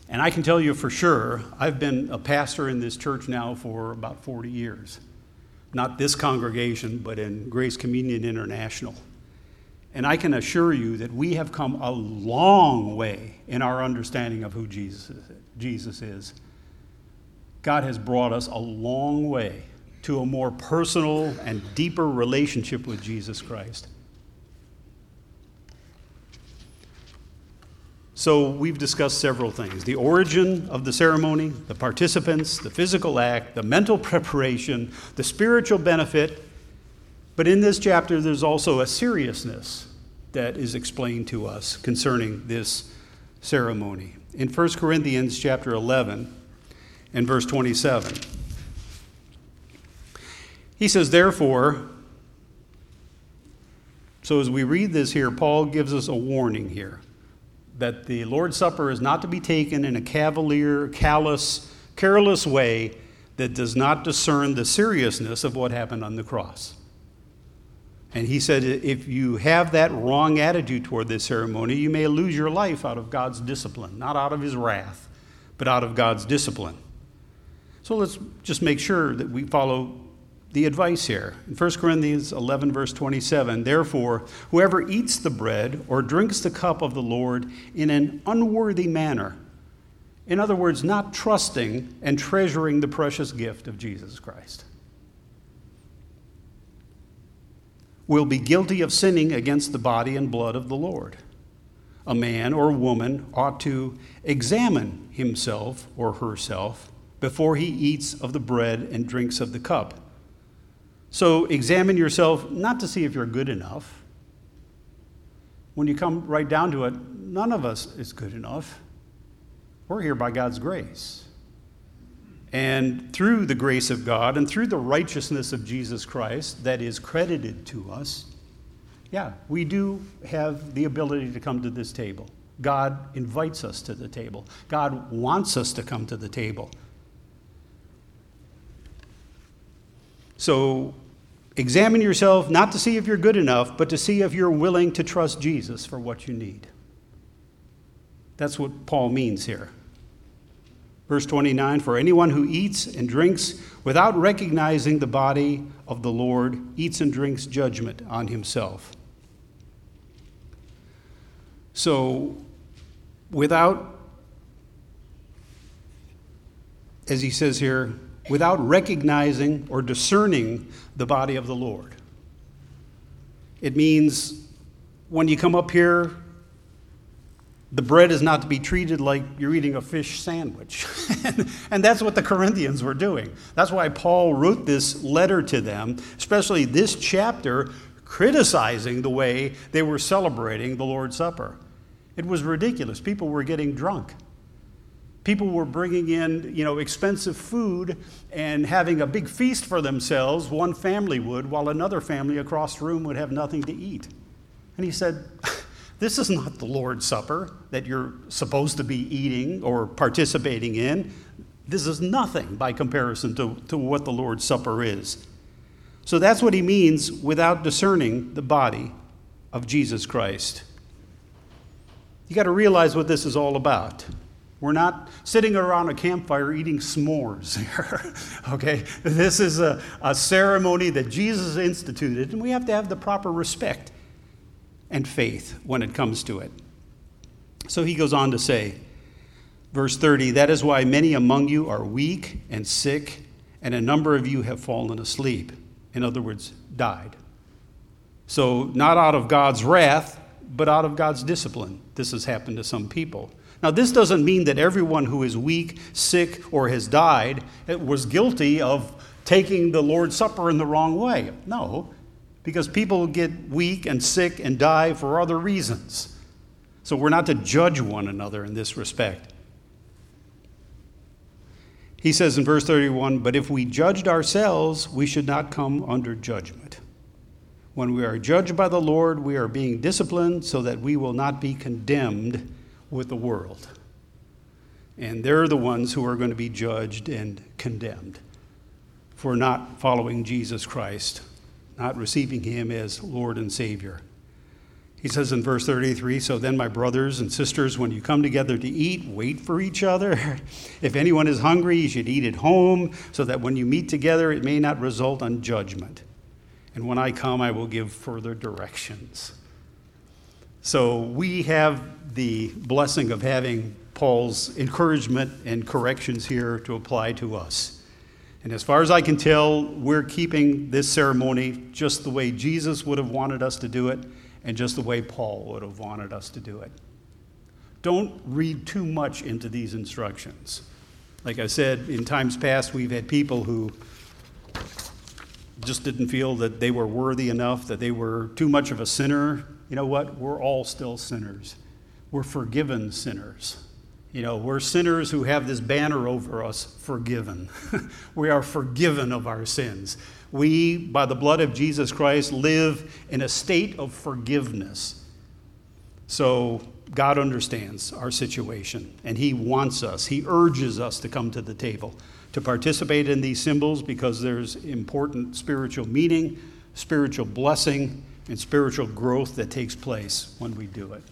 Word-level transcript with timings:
And 0.09 0.23
I 0.23 0.31
can 0.31 0.43
tell 0.43 0.61
you 0.61 0.73
for 0.73 0.89
sure, 0.89 1.43
I've 1.59 1.79
been 1.79 2.11
a 2.11 2.19
pastor 2.19 2.69
in 2.69 2.81
this 2.81 2.97
church 2.97 3.29
now 3.29 3.55
for 3.55 3.93
about 3.93 4.23
40 4.23 4.51
years. 4.51 5.01
Not 5.75 5.99
this 5.99 6.15
congregation, 6.15 6.99
but 6.99 7.19
in 7.19 7.49
Grace 7.51 7.77
Communion 7.77 8.25
International. 8.25 8.95
And 9.95 10.07
I 10.07 10.17
can 10.17 10.35
assure 10.35 10.73
you 10.73 10.97
that 10.99 11.13
we 11.13 11.35
have 11.35 11.51
come 11.51 11.81
a 11.81 11.91
long 11.91 12.97
way 12.97 13.41
in 13.49 13.63
our 13.63 13.83
understanding 13.83 14.45
of 14.45 14.53
who 14.53 14.67
Jesus 14.67 15.11
is. 15.11 15.25
Jesus 15.59 16.03
is. 16.03 16.35
God 17.63 17.85
has 17.85 17.99
brought 17.99 18.33
us 18.33 18.47
a 18.47 18.59
long 18.59 19.29
way 19.29 19.63
to 20.03 20.21
a 20.21 20.27
more 20.27 20.51
personal 20.51 21.35
and 21.45 21.63
deeper 21.75 22.09
relationship 22.09 22.87
with 22.87 23.03
Jesus 23.03 23.43
Christ. 23.43 23.89
So, 28.15 28.51
we've 28.51 28.79
discussed 28.79 29.21
several 29.21 29.53
things 29.53 29.85
the 29.85 29.95
origin 29.95 30.69
of 30.71 30.85
the 30.85 30.93
ceremony, 30.93 31.51
the 31.51 31.75
participants, 31.75 32.59
the 32.59 32.69
physical 32.71 33.21
act, 33.21 33.55
the 33.55 33.63
mental 33.63 33.97
preparation, 34.11 34.93
the 35.15 35.23
spiritual 35.23 35.79
benefit. 35.79 36.43
But 37.39 37.47
in 37.47 37.61
this 37.61 37.79
chapter, 37.79 38.21
there's 38.21 38.43
also 38.43 38.81
a 38.81 38.87
seriousness 38.89 39.87
that 40.33 40.57
is 40.57 40.75
explained 40.75 41.29
to 41.29 41.47
us 41.47 41.77
concerning 41.77 42.49
this 42.49 42.93
ceremony. 43.41 44.17
In 44.35 44.49
1 44.49 44.71
Corinthians 44.71 45.39
chapter 45.39 45.73
11 45.73 46.35
and 47.15 47.27
verse 47.29 47.47
27, 47.47 48.17
he 50.79 50.89
says, 50.89 51.11
Therefore, 51.11 51.89
so 54.23 54.41
as 54.41 54.51
we 54.51 54.65
read 54.65 54.93
this 54.93 55.13
here, 55.13 55.31
Paul 55.31 55.67
gives 55.67 55.95
us 55.95 56.09
a 56.09 56.17
warning 56.17 56.71
here 56.71 57.01
that 57.79 58.07
the 58.07 58.25
Lord's 58.25 58.57
Supper 58.57 58.91
is 58.91 59.01
not 59.01 59.23
to 59.23 59.29
be 59.29 59.39
taken 59.39 59.85
in 59.85 59.95
a 59.95 60.03
cavalier, 60.03 60.89
callous, 60.89 61.73
careless 61.95 62.49
way 62.49 62.97
that 63.37 63.55
does 63.55 63.77
not 63.77 64.03
discern 64.03 64.57
the 64.57 64.65
seriousness 64.65 65.45
of 65.45 65.55
what 65.55 65.71
happened 65.71 66.03
on 66.03 66.17
the 66.17 66.25
cross. 66.25 66.75
And 68.15 68.27
he 68.27 68.41
said, 68.41 68.65
if 68.65 69.07
you 69.07 69.37
have 69.37 69.73
that 69.73 69.93
wrong 69.93 70.39
attitude 70.39 70.85
toward 70.85 71.09
this 71.09 71.25
ceremony, 71.25 71.75
you 71.75 71.91
may 71.91 72.07
lose 72.07 72.35
your 72.35 72.51
life 72.51 72.85
out 72.85 72.97
of 72.97 73.11
God's 73.11 73.41
discipline, 73.41 73.99
not 73.99 74.17
out 74.17 74.33
of 74.33 74.41
his 74.41 74.57
wrath, 74.57 75.09
but 75.59 75.69
out 75.69 75.85
of 75.85 75.95
God's 75.95 76.25
discipline. 76.25 76.79
So 77.83 77.97
let's 77.97 78.19
just 78.43 78.63
make 78.63 78.81
sure 78.81 79.15
that 79.15 79.29
we 79.29 79.45
follow 79.45 79.95
the 80.53 80.65
advice 80.65 81.07
here. 81.07 81.35
In 81.47 81.55
1 81.55 81.71
Corinthians 81.73 82.33
11, 82.33 82.73
verse 82.73 82.93
27, 82.93 83.65
therefore, 83.65 84.25
whoever 84.51 84.89
eats 84.89 85.19
the 85.19 85.31
bread 85.31 85.85
or 85.89 86.01
drinks 86.01 86.41
the 86.41 86.51
cup 86.51 86.81
of 86.81 86.95
the 86.95 87.03
Lord 87.03 87.51
in 87.75 87.91
an 87.91 88.23
unworthy 88.27 88.87
manner, 88.87 89.37
in 90.27 90.41
other 90.41 90.57
words, 90.57 90.83
not 90.83 91.13
trusting 91.13 91.95
and 92.03 92.19
treasuring 92.19 92.81
the 92.81 92.89
precious 92.89 93.33
gift 93.33 93.69
of 93.69 93.79
Jesus 93.79 94.19
Christ, 94.19 94.65
will 98.09 98.25
be 98.25 98.39
guilty 98.39 98.81
of 98.81 98.93
sinning 98.93 99.33
against 99.33 99.71
the 99.71 99.79
body 99.79 100.17
and 100.17 100.31
blood 100.31 100.57
of 100.57 100.69
the 100.69 100.75
Lord. 100.77 101.19
A 102.07 102.15
man 102.15 102.55
or 102.55 102.73
woman 102.73 103.27
ought 103.35 103.61
to 103.61 103.97
examine 104.25 105.11
himself 105.13 105.87
or 105.97 106.15
herself 106.15 106.91
before 107.21 107.57
he 107.57 107.67
eats 107.67 108.15
of 108.15 108.33
the 108.33 108.41
bread 108.41 108.89
and 108.91 109.07
drinks 109.07 109.41
of 109.41 109.53
the 109.53 109.61
cup. 109.61 110.01
So 111.11 111.45
examine 111.47 111.97
yourself 111.97 112.51
not 112.51 112.81
to 112.81 112.89
see 112.89 113.05
if 113.05 113.15
you're 113.15 113.27
good 113.27 113.51
enough. 113.51 114.03
When 115.75 115.87
you 115.87 115.95
come 115.95 116.27
right 116.27 116.49
down 116.49 116.73
to 116.73 116.87
it, 116.87 116.95
none 116.95 117.53
of 117.53 117.65
us 117.65 117.95
is 117.97 118.13
good 118.13 118.33
enough. 118.33 118.81
We're 119.87 120.03
here 120.03 120.15
by 120.15 120.31
God's 120.31 120.59
grace. 120.59 121.28
And 122.53 123.13
through 123.13 123.47
the 123.47 123.55
grace 123.55 123.91
of 123.91 124.05
God 124.05 124.37
and 124.37 124.49
through 124.49 124.69
the 124.69 124.79
righteousness 124.79 125.53
of 125.53 125.65
Jesus 125.65 126.07
Christ 126.07 126.65
that 126.65 126.81
is 126.81 126.99
credited 126.99 127.67
to 127.67 127.91
us, 127.91 128.25
yeah, 129.11 129.33
we 129.49 129.65
do 129.65 130.03
have 130.27 130.75
the 130.75 130.85
ability 130.85 131.33
to 131.33 131.41
come 131.41 131.63
to 131.63 131.71
this 131.71 131.93
table. 131.93 132.29
God 132.61 133.17
invites 133.17 133.65
us 133.65 133.83
to 133.83 133.95
the 133.95 134.09
table. 134.09 134.47
God 134.69 135.11
wants 135.11 135.57
us 135.57 135.73
to 135.75 135.83
come 135.83 136.07
to 136.07 136.17
the 136.17 136.29
table. 136.29 136.71
So 140.37 140.95
examine 141.57 142.01
yourself 142.01 142.49
not 142.49 142.73
to 142.73 142.79
see 142.79 142.97
if 142.97 143.07
you're 143.07 143.17
good 143.17 143.37
enough, 143.37 143.77
but 143.77 143.89
to 143.91 143.99
see 143.99 144.23
if 144.23 144.33
you're 144.35 144.51
willing 144.51 144.93
to 144.93 145.05
trust 145.05 145.41
Jesus 145.41 145.85
for 145.85 145.99
what 145.99 146.27
you 146.27 146.35
need. 146.35 146.67
That's 148.37 148.59
what 148.59 148.87
Paul 148.87 149.09
means 149.09 149.47
here. 149.47 149.71
Verse 151.09 151.27
29 151.27 151.81
For 151.81 151.97
anyone 151.97 152.31
who 152.31 152.45
eats 152.45 152.87
and 152.87 153.09
drinks 153.09 153.55
without 153.85 154.17
recognizing 154.17 154.99
the 154.99 155.07
body 155.07 155.65
of 155.87 156.03
the 156.03 156.11
Lord 156.11 156.59
eats 156.77 157.01
and 157.01 157.13
drinks 157.13 157.47
judgment 157.47 158.03
on 158.09 158.29
himself. 158.29 158.93
So, 161.73 162.37
without, 163.31 163.99
as 167.09 167.23
he 167.23 167.31
says 167.31 167.59
here, 167.59 167.95
without 168.29 168.59
recognizing 168.61 169.67
or 169.71 169.81
discerning 169.81 170.71
the 170.97 171.07
body 171.07 171.37
of 171.37 171.47
the 171.47 171.55
Lord. 171.55 171.95
It 173.61 173.77
means 173.77 174.47
when 175.09 175.29
you 175.29 175.37
come 175.37 175.55
up 175.55 175.71
here, 175.71 176.17
the 177.71 177.83
bread 177.83 178.11
is 178.11 178.23
not 178.23 178.43
to 178.43 178.49
be 178.49 178.59
treated 178.59 179.01
like 179.01 179.23
you're 179.39 179.55
eating 179.55 179.75
a 179.75 179.83
fish 179.83 180.21
sandwich. 180.21 180.87
and 181.71 181.85
that's 181.85 182.01
what 182.01 182.15
the 182.15 182.23
Corinthians 182.23 182.83
were 182.83 182.95
doing. 182.95 183.35
That's 183.55 183.71
why 183.71 183.91
Paul 183.91 184.33
wrote 184.33 184.65
this 184.65 185.03
letter 185.03 185.43
to 185.43 185.61
them, 185.61 185.99
especially 186.17 186.65
this 186.65 186.95
chapter, 186.95 187.71
criticizing 188.07 189.03
the 189.03 189.11
way 189.11 189.55
they 189.73 189.83
were 189.83 189.99
celebrating 189.99 190.77
the 190.77 190.85
Lord's 190.85 191.17
Supper. 191.17 191.59
It 192.17 192.25
was 192.25 192.43
ridiculous. 192.43 193.01
People 193.01 193.29
were 193.29 193.43
getting 193.43 193.75
drunk. 193.75 194.15
People 195.25 195.49
were 195.49 195.67
bringing 195.67 196.09
in, 196.09 196.55
you 196.57 196.65
know, 196.65 196.79
expensive 196.79 197.37
food 197.37 197.99
and 198.33 198.65
having 198.65 199.03
a 199.03 199.07
big 199.07 199.29
feast 199.29 199.67
for 199.67 199.83
themselves, 199.83 200.49
one 200.49 200.73
family 200.73 201.19
would, 201.19 201.51
while 201.51 201.69
another 201.69 202.01
family 202.01 202.39
across 202.39 202.79
the 202.79 202.87
room 202.87 203.05
would 203.05 203.17
have 203.17 203.31
nothing 203.31 203.63
to 203.65 203.73
eat. 203.75 204.09
And 204.79 204.87
he 204.87 204.91
said, 204.91 205.29
This 205.99 206.19
is 206.19 206.31
not 206.31 206.59
the 206.59 206.67
Lord's 206.67 207.05
Supper 207.05 207.53
that 207.71 207.87
you're 207.87 208.15
supposed 208.29 208.77
to 208.77 208.85
be 208.85 208.97
eating 209.15 209.63
or 209.65 209.87
participating 209.87 210.77
in. 210.77 211.13
This 211.67 211.87
is 211.87 212.01
nothing 212.01 212.57
by 212.57 212.73
comparison 212.73 213.35
to, 213.37 213.57
to 213.69 213.77
what 213.77 214.05
the 214.05 214.13
Lord's 214.13 214.45
Supper 214.45 214.83
is. 214.83 215.27
So 216.05 216.19
that's 216.19 216.43
what 216.43 216.55
he 216.55 216.63
means 216.63 217.13
without 217.13 217.63
discerning 217.63 218.33
the 218.35 218.43
body 218.43 218.93
of 219.53 219.67
Jesus 219.67 220.07
Christ. 220.07 220.63
You 222.29 222.37
got 222.37 222.45
to 222.45 222.51
realize 222.51 222.95
what 222.95 223.09
this 223.09 223.27
is 223.27 223.37
all 223.37 223.57
about. 223.57 224.07
We're 224.61 224.73
not 224.73 225.09
sitting 225.25 225.57
around 225.57 225.89
a 225.89 225.95
campfire 225.95 226.53
eating 226.53 226.79
s'mores 226.79 227.59
here. 227.59 228.15
okay? 228.55 228.85
This 229.03 229.41
is 229.41 229.61
a, 229.61 229.83
a 230.03 230.15
ceremony 230.15 230.91
that 230.91 231.09
Jesus 231.09 231.57
instituted, 231.57 232.33
and 232.33 232.43
we 232.43 232.51
have 232.51 232.67
to 232.67 232.73
have 232.73 232.89
the 232.89 232.97
proper 232.97 233.31
respect 233.31 233.93
and 234.91 235.07
faith 235.07 235.59
when 235.65 235.83
it 235.83 235.95
comes 235.95 236.23
to 236.25 236.41
it. 236.41 236.51
So 237.69 237.85
he 237.85 237.95
goes 237.95 238.13
on 238.13 238.31
to 238.31 238.39
say, 238.39 238.75
verse 239.73 239.97
30 239.97 240.33
That 240.33 240.51
is 240.51 240.65
why 240.65 240.85
many 240.85 241.15
among 241.15 241.49
you 241.49 241.69
are 241.69 241.85
weak 241.85 242.41
and 242.51 242.67
sick, 242.67 243.23
and 243.63 243.75
a 243.75 243.81
number 243.81 244.15
of 244.15 244.27
you 244.27 244.43
have 244.43 244.61
fallen 244.61 244.99
asleep. 244.99 245.53
In 245.95 246.03
other 246.03 246.23
words, 246.23 246.53
died. 246.77 247.17
So, 248.27 248.65
not 248.75 248.99
out 248.99 249.15
of 249.15 249.27
God's 249.27 249.65
wrath, 249.65 250.21
but 250.55 250.69
out 250.69 250.85
of 250.85 250.97
God's 250.97 251.23
discipline. 251.23 251.81
This 251.95 252.13
has 252.13 252.27
happened 252.27 252.59
to 252.59 252.65
some 252.65 252.89
people. 252.89 253.31
Now, 253.63 253.71
this 253.71 253.91
doesn't 253.91 254.25
mean 254.25 254.45
that 254.45 254.59
everyone 254.59 255.07
who 255.07 255.23
is 255.23 255.37
weak, 255.37 255.79
sick, 255.93 256.53
or 256.53 256.69
has 256.69 256.87
died 256.87 257.43
was 257.67 258.07
guilty 258.07 258.61
of 258.61 259.05
taking 259.25 259.73
the 259.73 259.83
Lord's 259.83 260.15
Supper 260.15 260.51
in 260.51 260.59
the 260.59 260.67
wrong 260.67 260.99
way. 260.99 261.33
No, 261.47 261.93
because 262.49 262.67
people 262.67 263.07
get 263.07 263.51
weak 263.51 263.85
and 263.85 264.03
sick 264.03 264.41
and 264.41 264.59
die 264.59 264.95
for 264.95 265.21
other 265.21 265.39
reasons. 265.39 266.17
So 266.83 266.97
we're 266.97 267.11
not 267.11 267.27
to 267.27 267.35
judge 267.35 267.79
one 267.79 268.09
another 268.09 268.43
in 268.43 268.55
this 268.55 268.75
respect. 268.75 269.35
He 271.99 272.11
says 272.11 272.39
in 272.39 272.47
verse 272.47 272.65
31 272.65 273.19
But 273.19 273.37
if 273.37 273.51
we 273.51 273.67
judged 273.67 274.09
ourselves, 274.09 274.89
we 274.89 275.05
should 275.05 275.27
not 275.27 275.51
come 275.51 275.85
under 275.85 276.15
judgment. 276.15 276.81
When 277.75 277.93
we 277.93 278.03
are 278.07 278.19
judged 278.19 278.57
by 278.57 278.69
the 278.69 278.81
Lord, 278.81 279.19
we 279.19 279.37
are 279.37 279.47
being 279.47 279.83
disciplined 279.83 280.43
so 280.47 280.63
that 280.63 280.81
we 280.81 280.97
will 280.97 281.13
not 281.13 281.43
be 281.43 281.53
condemned 281.53 282.51
with 282.91 283.11
the 283.11 283.17
world. 283.17 283.69
And 284.97 285.23
they're 285.23 285.49
the 285.49 285.59
ones 285.59 285.93
who 285.93 286.07
are 286.07 286.17
going 286.17 286.31
to 286.31 286.35
be 286.35 286.49
judged 286.49 287.11
and 287.11 287.43
condemned 287.59 288.21
for 289.15 289.37
not 289.37 289.79
following 289.79 290.25
Jesus 290.25 290.65
Christ, 290.65 291.21
not 291.79 291.97
receiving 291.97 292.43
him 292.43 292.71
as 292.71 293.03
Lord 293.03 293.39
and 293.39 293.53
Savior. 293.53 294.03
He 295.01 295.09
says 295.09 295.31
in 295.31 295.43
verse 295.43 295.65
33 295.65 296.19
So 296.19 296.39
then, 296.39 296.57
my 296.57 296.69
brothers 296.69 297.21
and 297.21 297.33
sisters, 297.33 297.79
when 297.79 297.91
you 297.91 298.03
come 298.03 298.23
together 298.23 298.59
to 298.59 298.69
eat, 298.69 299.05
wait 299.07 299.41
for 299.41 299.61
each 299.61 299.83
other. 299.83 300.13
if 300.83 300.97
anyone 300.97 301.29
is 301.29 301.39
hungry, 301.41 301.79
you 301.79 301.89
should 301.89 302.09
eat 302.09 302.25
at 302.25 302.37
home, 302.37 302.93
so 303.13 303.25
that 303.25 303.41
when 303.41 303.57
you 303.57 303.65
meet 303.65 303.89
together, 303.89 304.33
it 304.33 304.43
may 304.43 304.59
not 304.59 304.81
result 304.81 305.23
on 305.23 305.41
judgment. 305.41 306.03
And 306.75 306.87
when 306.87 306.99
I 306.99 307.13
come, 307.13 307.41
I 307.41 307.53
will 307.53 307.67
give 307.67 307.93
further 307.93 308.35
directions. 308.35 309.33
So 310.63 311.01
we 311.01 311.45
have 311.45 312.15
the 312.15 312.49
blessing 312.57 313.13
of 313.13 313.23
having 313.23 313.75
Paul's 313.95 314.57
encouragement 314.59 315.33
and 315.45 315.67
corrections 315.67 316.27
here 316.27 316.59
to 316.61 316.75
apply 316.75 317.13
to 317.15 317.37
us. 317.37 317.78
And 318.49 318.55
as 318.55 318.63
far 318.63 318.81
as 318.81 318.91
I 318.91 319.03
can 319.03 319.19
tell, 319.19 319.67
we're 319.75 320.03
keeping 320.03 320.71
this 320.71 320.89
ceremony 320.89 321.65
just 321.71 322.03
the 322.03 322.09
way 322.09 322.31
Jesus 322.31 322.87
would 322.87 322.97
have 322.97 323.11
wanted 323.11 323.43
us 323.43 323.57
to 323.57 323.69
do 323.69 323.89
it 323.89 323.99
and 324.43 324.57
just 324.57 324.75
the 324.75 324.81
way 324.81 325.03
Paul 325.03 325.45
would 325.53 325.63
have 325.63 325.79
wanted 325.79 326.15
us 326.15 326.31
to 326.31 326.41
do 326.41 326.61
it. 326.61 326.73
Don't 327.83 328.23
read 328.25 328.67
too 328.67 328.87
much 328.87 329.21
into 329.21 329.51
these 329.51 329.75
instructions. 329.75 330.63
Like 331.25 331.39
I 331.39 331.47
said, 331.47 331.91
in 331.91 332.07
times 332.07 332.39
past, 332.39 332.73
we've 332.73 332.91
had 332.91 333.07
people 333.07 333.45
who 333.45 333.71
just 335.61 335.85
didn't 335.85 336.09
feel 336.09 336.35
that 336.37 336.59
they 336.59 336.71
were 336.71 336.87
worthy 336.87 337.29
enough, 337.29 337.67
that 337.67 337.81
they 337.81 337.91
were 337.91 338.31
too 338.35 338.49
much 338.49 338.71
of 338.71 338.81
a 338.81 338.87
sinner. 338.87 339.45
You 339.69 339.77
know 339.77 339.85
what? 339.85 340.17
We're 340.17 340.43
all 340.43 340.65
still 340.65 340.97
sinners. 340.97 341.57
We're 342.11 342.23
forgiven 342.23 342.93
sinners. 342.93 343.63
You 344.13 344.23
know, 344.23 344.37
we're 344.39 344.61
sinners 344.61 345.11
who 345.11 345.25
have 345.25 345.47
this 345.47 345.61
banner 345.61 346.09
over 346.09 346.43
us 346.43 346.65
forgiven. 346.81 347.51
we 348.15 348.31
are 348.31 348.43
forgiven 348.43 349.13
of 349.13 349.27
our 349.27 349.45
sins. 349.45 349.99
We, 350.33 350.79
by 350.79 351.07
the 351.07 351.15
blood 351.15 351.41
of 351.41 351.53
Jesus 351.53 351.93
Christ, 351.93 352.33
live 352.33 352.95
in 353.11 353.21
a 353.21 353.29
state 353.29 353.79
of 353.79 353.93
forgiveness. 353.93 355.05
So 356.07 356.63
God 356.95 357.19
understands 357.19 357.93
our 357.93 358.11
situation 358.11 358.95
and 359.05 359.19
He 359.19 359.35
wants 359.35 359.83
us, 359.83 360.07
He 360.07 360.25
urges 360.27 360.81
us 360.81 361.01
to 361.01 361.09
come 361.09 361.31
to 361.33 361.43
the 361.43 361.55
table, 361.55 361.95
to 362.33 362.41
participate 362.41 363.09
in 363.09 363.21
these 363.21 363.41
symbols 363.41 363.83
because 363.83 364.23
there's 364.23 364.57
important 364.57 365.37
spiritual 365.37 365.87
meaning, 365.87 366.39
spiritual 366.75 367.27
blessing, 367.27 368.03
and 368.29 368.39
spiritual 368.39 368.87
growth 368.87 369.37
that 369.37 369.51
takes 369.51 369.75
place 369.75 370.35
when 370.39 370.55
we 370.55 370.67
do 370.67 370.95
it. 370.95 371.03